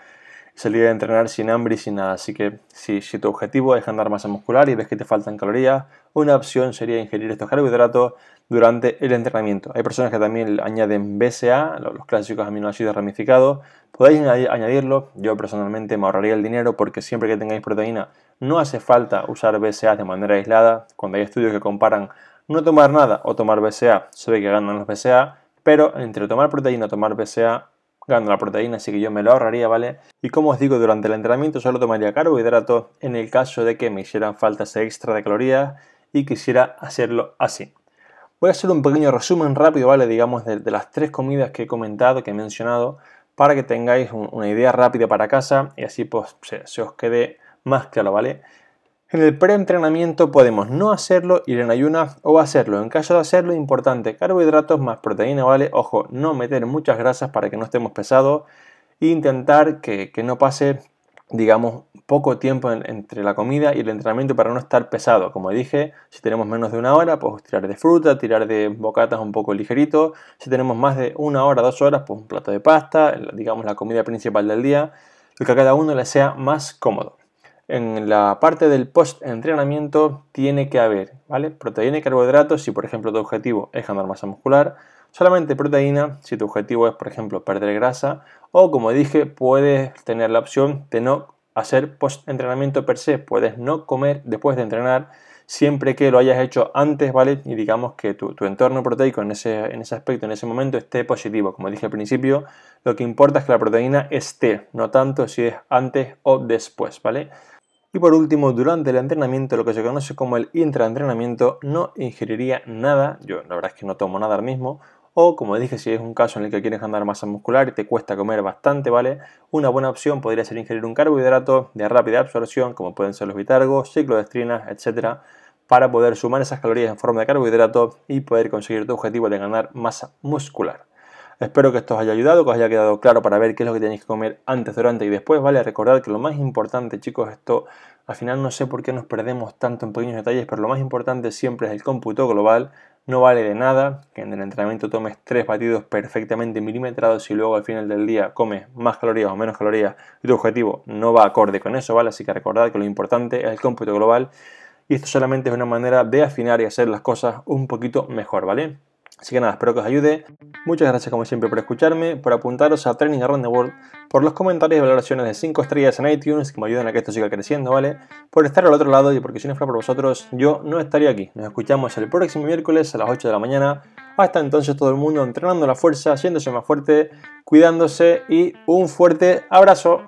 salir 0.59 0.87
a 0.87 0.91
entrenar 0.91 1.29
sin 1.29 1.51
hambre 1.51 1.77
y 1.77 1.79
sin 1.79 1.95
nada. 1.95 2.13
Así 2.15 2.35
que 2.35 2.59
si, 2.67 3.01
si 3.01 3.19
tu 3.21 3.29
objetivo 3.29 3.77
es 3.77 3.87
ganar 3.87 4.11
masa 4.11 4.27
muscular 4.27 4.69
y 4.69 4.75
ves 4.75 4.89
que 4.89 4.97
te 4.97 5.05
faltan 5.05 5.37
calorías, 5.37 5.85
una 6.15 6.35
opción 6.35 6.75
sería 6.75 6.99
ingerir 6.99 7.31
estos 7.31 7.49
carbohidratos 7.49 8.15
durante 8.49 9.05
el 9.05 9.13
entrenamiento. 9.13 9.71
Hay 9.77 9.85
personas 9.85 10.11
que 10.11 10.19
también 10.19 10.59
añaden 10.61 11.17
BCA, 11.17 11.79
los 11.79 12.05
clásicos 12.07 12.47
aminoácidos 12.47 12.97
ramificados. 12.97 13.61
Podéis 13.93 14.27
añadirlo. 14.27 15.11
Yo 15.15 15.37
personalmente 15.37 15.97
me 15.97 16.07
ahorraría 16.07 16.35
el 16.35 16.43
dinero 16.43 16.77
porque 16.77 17.03
siempre 17.03 17.29
que 17.29 17.37
tengáis 17.37 17.61
proteína 17.61 18.09
no 18.41 18.59
hace 18.59 18.81
falta 18.81 19.25
usar 19.29 19.61
BCA 19.61 19.95
de 19.95 20.03
manera 20.03 20.35
aislada. 20.35 20.89
Cuando 20.97 21.19
hay 21.19 21.25
estudios 21.25 21.53
que 21.53 21.61
comparan 21.61 22.09
no 22.49 22.65
tomar 22.65 22.91
nada 22.91 23.21
o 23.23 23.37
tomar 23.37 23.61
BCA, 23.61 24.09
se 24.11 24.31
ve 24.33 24.41
que 24.41 24.51
ganan 24.51 24.77
los 24.77 24.89
BCA. 24.89 25.37
Pero 25.63 25.97
entre 25.99 26.27
tomar 26.27 26.51
proteína 26.51 26.87
o 26.87 26.89
tomar 26.89 27.15
BCA, 27.15 27.68
gano 28.09 28.31
la 28.31 28.39
proteína, 28.39 28.79
así 28.79 28.91
que 28.91 29.01
yo 29.01 29.11
me 29.11 29.23
lo 29.23 29.31
ahorraría, 29.33 29.69
¿vale? 29.69 29.99
Y 30.23 30.31
como 30.31 30.51
os 30.51 30.59
digo, 30.59 30.79
durante 30.79 31.07
el 31.07 31.15
entrenamiento 31.15 31.61
solo 31.61 31.79
tomaría 31.79 32.13
carbohidratos 32.13 32.87
en 33.01 33.15
el 33.15 33.31
caso 33.31 33.65
de 33.65 33.77
que 33.77 33.91
me 33.91 34.01
hicieran 34.01 34.37
falta 34.37 34.65
ese 34.65 34.83
extra 34.83 35.15
de 35.15 35.23
calorías 35.23 35.75
y 36.13 36.25
quisiera 36.25 36.77
hacerlo 36.81 37.35
así. 37.39 37.73
Voy 38.41 38.49
a 38.49 38.53
hacer 38.53 38.71
un 38.71 38.83
pequeño 38.83 39.11
resumen 39.11 39.55
rápido, 39.55 39.89
¿vale? 39.89 40.07
Digamos, 40.07 40.45
de, 40.45 40.71
las 40.71 40.91
tres 40.91 41.11
comidas 41.11 41.51
que 41.51 41.65
he 41.65 41.67
comentado, 41.67 42.23
que 42.23 42.31
he 42.31 42.35
mencionado, 42.35 42.99
para 43.35 43.55
que 43.55 43.63
tengáis 43.63 44.11
una 44.13 44.49
idea 44.49 44.73
rápida 44.73 45.07
para 45.07 45.29
casa 45.29 45.73
y 45.77 45.85
así 45.85 46.05
pues 46.05 46.37
se, 46.43 46.83
os 46.83 46.93
quede 46.95 47.39
más 47.65 47.89
claro, 47.89 48.13
¿vale? 48.13 48.43
En 49.11 49.23
el 49.23 49.39
preentrenamiento 49.39 50.31
podemos 50.31 50.69
no 50.69 50.93
hacerlo, 50.93 51.43
ir 51.47 51.61
en 51.61 51.71
ayunas 51.71 52.19
o 52.23 52.39
hacerlo. 52.39 52.83
En 52.83 52.91
caso 52.91 53.15
de 53.15 53.21
hacerlo, 53.21 53.55
importante, 53.55 54.17
carbohidratos 54.17 54.79
más 54.81 54.99
proteína, 54.99 55.45
¿vale? 55.45 55.71
Ojo, 55.73 56.07
no 56.11 56.35
meter 56.35 56.67
muchas 56.67 56.99
grasas 56.99 57.31
para 57.31 57.49
que 57.49 57.57
no 57.57 57.65
estemos 57.65 57.93
pesados 57.93 58.43
e 59.01 59.07
intentar 59.07 59.81
que, 59.81 60.13
que 60.13 60.23
no 60.23 60.37
pase 60.37 60.81
digamos, 61.31 61.85
poco 62.07 62.39
tiempo 62.39 62.71
entre 62.73 63.23
la 63.23 63.35
comida 63.35 63.75
y 63.75 63.81
el 63.81 63.89
entrenamiento 63.89 64.35
para 64.35 64.53
no 64.53 64.59
estar 64.59 64.89
pesado. 64.91 65.33
Como 65.33 65.51
dije, 65.51 65.93
si 66.11 66.21
tenemos 66.23 66.47
menos 66.47 66.73
de 66.73 66.79
una 66.79 66.95
hora, 66.95 67.19
pues 67.19 67.43
tirar 67.43 67.69
de 67.69 67.77
fruta, 67.77 68.19
tirar 68.19 68.47
de 68.47 68.69
bocatas 68.69 69.21
un 69.21 69.33
poco 69.33 69.53
ligerito. 69.55 70.15
Si 70.39 70.49
tenemos 70.51 70.77
más 70.77 70.97
de 70.97 71.13
una 71.17 71.45
hora, 71.45 71.63
dos 71.63 71.83
horas, 71.83 72.03
pues 72.07 72.21
un 72.21 72.27
plato 72.29 72.51
de 72.51 72.61
pasta, 72.61 73.15
digamos 73.35 73.65
la 73.65 73.75
comida 73.75 74.05
principal 74.05 74.49
del 74.49 74.63
día, 74.63 74.93
lo 75.39 75.47
que 75.47 75.53
a 75.53 75.57
cada 75.57 75.75
uno 75.75 75.95
le 75.95 76.05
sea 76.07 76.35
más 76.35 76.73
cómodo. 76.75 77.18
En 77.69 78.09
la 78.09 78.39
parte 78.41 78.69
del 78.69 78.89
post-entrenamiento 78.89 80.25
tiene 80.33 80.71
que 80.71 80.81
haber, 80.81 81.13
¿vale? 81.29 81.51
Proteína 81.51 81.99
y 81.99 82.03
carbohidratos 82.03 82.63
si 82.63 82.71
por 82.71 82.85
ejemplo 82.85 83.13
tu 83.13 83.19
objetivo 83.19 83.69
es 83.75 83.87
ganar 83.87 84.07
masa 84.07 84.27
muscular, 84.27 84.77
solamente 85.11 85.55
proteína 85.55 86.19
si 86.23 86.37
tu 86.37 86.47
objetivo 86.47 86.89
es 86.89 86.95
por 86.95 87.09
ejemplo 87.09 87.45
perder 87.45 87.75
grasa 87.75 88.25
o 88.51 88.71
como 88.71 88.91
dije, 88.93 89.27
puedes 89.27 89.93
tener 90.05 90.31
la 90.31 90.39
opción 90.39 90.87
de 90.91 91.03
no 91.03 91.35
hacer 91.55 91.99
post-entrenamiento 91.99 92.87
per 92.87 92.99
se. 92.99 93.19
Puedes 93.19 93.59
no 93.59 93.87
comer 93.87 94.23
después 94.25 94.57
de 94.57 94.63
entrenar 94.63 95.11
siempre 95.47 95.97
que 95.97 96.11
lo 96.11 96.19
hayas 96.19 96.39
hecho 96.39 96.71
antes, 96.75 97.13
¿vale? 97.13 97.41
Y 97.45 97.55
digamos 97.55 97.95
que 97.95 98.15
tu, 98.15 98.35
entorno 98.45 98.83
proteico 98.83 99.23
en 99.23 99.33
ese, 99.33 99.67
en 99.67 99.81
ese 99.81 99.95
aspecto, 99.95 100.27
en 100.27 100.33
ese 100.33 100.47
momento, 100.47 100.79
esté 100.79 101.05
positivo. 101.05 101.55
Como 101.55 101.71
dije 101.71 101.87
al 101.87 101.93
principio, 101.93 102.45
lo 102.85 102.97
que 102.97 103.05
importa 103.05 103.41
es 103.41 103.45
que 103.45 103.53
la 103.53 103.59
proteína 103.59 104.09
esté, 104.11 104.69
no 104.73 104.91
tanto 104.91 105.27
si 105.29 105.43
es 105.43 105.55
antes 105.69 106.17
o 106.23 106.39
después, 106.39 107.03
¿vale? 107.03 107.31
Y 107.91 108.01
por 108.01 108.13
último, 108.13 108.53
durante 108.53 108.91
el 108.91 108.97
entrenamiento, 108.97 109.57
lo 109.57 109.65
que 109.65 109.73
se 109.73 109.83
conoce 109.83 110.15
como 110.15 110.37
el 110.37 110.51
intraentrenamiento, 110.53 111.59
no 111.63 111.93
ingeriría 111.97 112.61
nada, 112.67 113.19
yo 113.23 113.43
la 113.45 113.55
verdad 113.55 113.73
es 113.75 113.81
que 113.81 113.87
no 113.87 113.97
tomo 113.97 114.19
nada 114.19 114.35
ahora 114.35 114.45
mismo, 114.45 114.81
o 115.15 115.37
como 115.37 115.59
dije, 115.59 115.79
si 115.79 115.93
es 115.93 115.99
un 115.99 116.13
caso 116.13 116.39
en 116.39 116.45
el 116.45 116.51
que 116.51 116.61
quieres 116.61 116.83
ganar 116.83 117.07
masa 117.07 117.25
muscular 117.25 117.67
y 117.69 117.73
te 117.73 117.87
cuesta 117.87 118.15
comer 118.15 118.43
bastante, 118.43 118.91
¿vale? 118.91 119.21
Una 119.51 119.71
buena 119.71 119.89
opción 119.89 120.21
podría 120.21 120.45
ser 120.45 120.59
ingerir 120.59 120.85
un 120.85 120.93
carbohidrato 120.93 121.71
de 121.73 121.89
rápida 121.89 122.21
absorción, 122.21 122.75
como 122.75 122.95
pueden 122.95 123.15
ser 123.15 123.27
los 123.27 123.37
bitargos, 123.37 123.91
ciclodestrinas, 123.91 124.69
etcétera, 124.69 125.23
para 125.67 125.91
poder 125.91 126.15
sumar 126.15 126.43
esas 126.43 126.61
calorías 126.61 126.91
en 126.91 126.99
forma 126.99 127.21
de 127.21 127.27
carbohidrato 127.27 128.01
y 128.07 128.21
poder 128.21 128.51
conseguir 128.51 128.87
tu 128.87 128.93
objetivo 128.93 129.31
de 129.31 129.39
ganar 129.39 129.71
masa 129.73 130.13
muscular. 130.21 130.85
Espero 131.41 131.71
que 131.71 131.79
esto 131.79 131.95
os 131.95 132.01
haya 132.01 132.13
ayudado, 132.13 132.45
que 132.45 132.51
os 132.51 132.57
haya 132.57 132.69
quedado 132.69 133.01
claro 133.01 133.23
para 133.23 133.39
ver 133.39 133.55
qué 133.55 133.63
es 133.63 133.67
lo 133.69 133.73
que 133.73 133.79
tenéis 133.79 134.01
que 134.01 134.09
comer 134.09 134.41
antes, 134.45 134.75
durante 134.75 135.05
y 135.05 135.09
después, 135.09 135.41
¿vale? 135.41 135.63
Recordad 135.63 136.03
que 136.03 136.11
lo 136.11 136.19
más 136.19 136.37
importante, 136.37 136.99
chicos, 136.99 137.31
esto 137.31 137.67
al 138.09 138.17
final 138.17 138.43
no 138.43 138.51
sé 138.51 138.67
por 138.67 138.83
qué 138.83 138.93
nos 138.93 139.05
perdemos 139.05 139.57
tanto 139.57 139.87
en 139.87 139.93
pequeños 139.93 140.17
detalles, 140.17 140.47
pero 140.47 140.61
lo 140.63 140.67
más 140.67 140.81
importante 140.81 141.31
siempre 141.31 141.69
es 141.69 141.75
el 141.75 141.85
cómputo 141.85 142.27
global, 142.27 142.73
no 143.07 143.21
vale 143.21 143.45
de 143.45 143.55
nada 143.55 144.01
que 144.15 144.23
en 144.23 144.33
el 144.33 144.41
entrenamiento 144.41 144.91
tomes 144.91 145.17
tres 145.23 145.47
batidos 145.47 145.85
perfectamente 145.85 146.61
milimetrados 146.61 147.31
y 147.31 147.35
luego 147.35 147.55
al 147.55 147.63
final 147.63 147.89
del 147.89 148.05
día 148.05 148.35
comes 148.35 148.67
más 148.75 148.99
calorías 148.99 149.31
o 149.31 149.37
menos 149.37 149.57
calorías 149.57 149.95
y 150.25 150.27
tu 150.27 150.35
objetivo 150.35 150.83
no 150.87 151.13
va 151.13 151.25
acorde 151.25 151.61
con 151.61 151.77
eso, 151.77 151.95
¿vale? 151.95 152.09
Así 152.09 152.25
que 152.25 152.33
recordad 152.33 152.73
que 152.73 152.79
lo 152.79 152.85
importante 152.85 153.47
es 153.47 153.53
el 153.53 153.61
cómputo 153.61 153.95
global 153.95 154.31
y 154.89 154.97
esto 154.97 155.07
solamente 155.07 155.51
es 155.51 155.55
una 155.55 155.67
manera 155.67 156.03
de 156.03 156.25
afinar 156.25 156.61
y 156.61 156.65
hacer 156.65 156.89
las 156.89 157.03
cosas 157.03 157.43
un 157.45 157.69
poquito 157.69 158.09
mejor, 158.09 158.45
¿vale? 158.45 158.79
Así 159.19 159.35
que 159.35 159.41
nada, 159.41 159.55
espero 159.55 159.75
que 159.75 159.81
os 159.81 159.87
ayude. 159.87 160.25
Muchas 160.65 160.89
gracias 160.89 161.11
como 161.11 161.25
siempre 161.25 161.49
por 161.49 161.59
escucharme, 161.59 162.17
por 162.17 162.33
apuntaros 162.33 162.87
a 162.87 162.95
Training 162.95 163.21
Around 163.23 163.43
the 163.43 163.49
World, 163.49 163.73
por 164.09 164.23
los 164.23 164.33
comentarios 164.33 164.79
y 164.79 164.81
valoraciones 164.81 165.27
de 165.27 165.35
5 165.35 165.63
estrellas 165.63 165.99
en 165.99 166.09
iTunes 166.09 166.53
que 166.53 166.61
me 166.61 166.69
ayudan 166.69 166.87
a 166.87 166.93
que 166.93 166.99
esto 166.99 167.11
siga 167.11 167.29
creciendo, 167.29 167.73
¿vale? 167.73 167.99
Por 168.31 168.47
estar 168.47 168.65
al 168.65 168.73
otro 168.73 168.91
lado 168.91 169.13
y 169.13 169.21
porque 169.21 169.41
si 169.41 169.49
no 169.49 169.55
fuera 169.55 169.67
por 169.67 169.77
vosotros, 169.77 170.29
yo 170.31 170.61
no 170.65 170.79
estaría 170.79 171.11
aquí. 171.11 171.31
Nos 171.35 171.47
escuchamos 171.47 171.99
el 171.99 172.09
próximo 172.09 172.45
miércoles 172.45 172.95
a 172.95 172.99
las 172.99 173.11
8 173.11 173.29
de 173.29 173.33
la 173.33 173.41
mañana. 173.41 173.83
Hasta 174.17 174.39
entonces 174.41 174.77
todo 174.77 174.91
el 174.91 174.97
mundo 174.97 175.25
entrenando 175.25 175.67
la 175.67 175.75
fuerza, 175.75 176.13
haciéndose 176.13 176.51
más 176.51 176.65
fuerte, 176.65 177.11
cuidándose 177.45 178.23
y 178.29 178.53
un 178.67 178.89
fuerte 178.89 179.45
abrazo. 179.51 180.03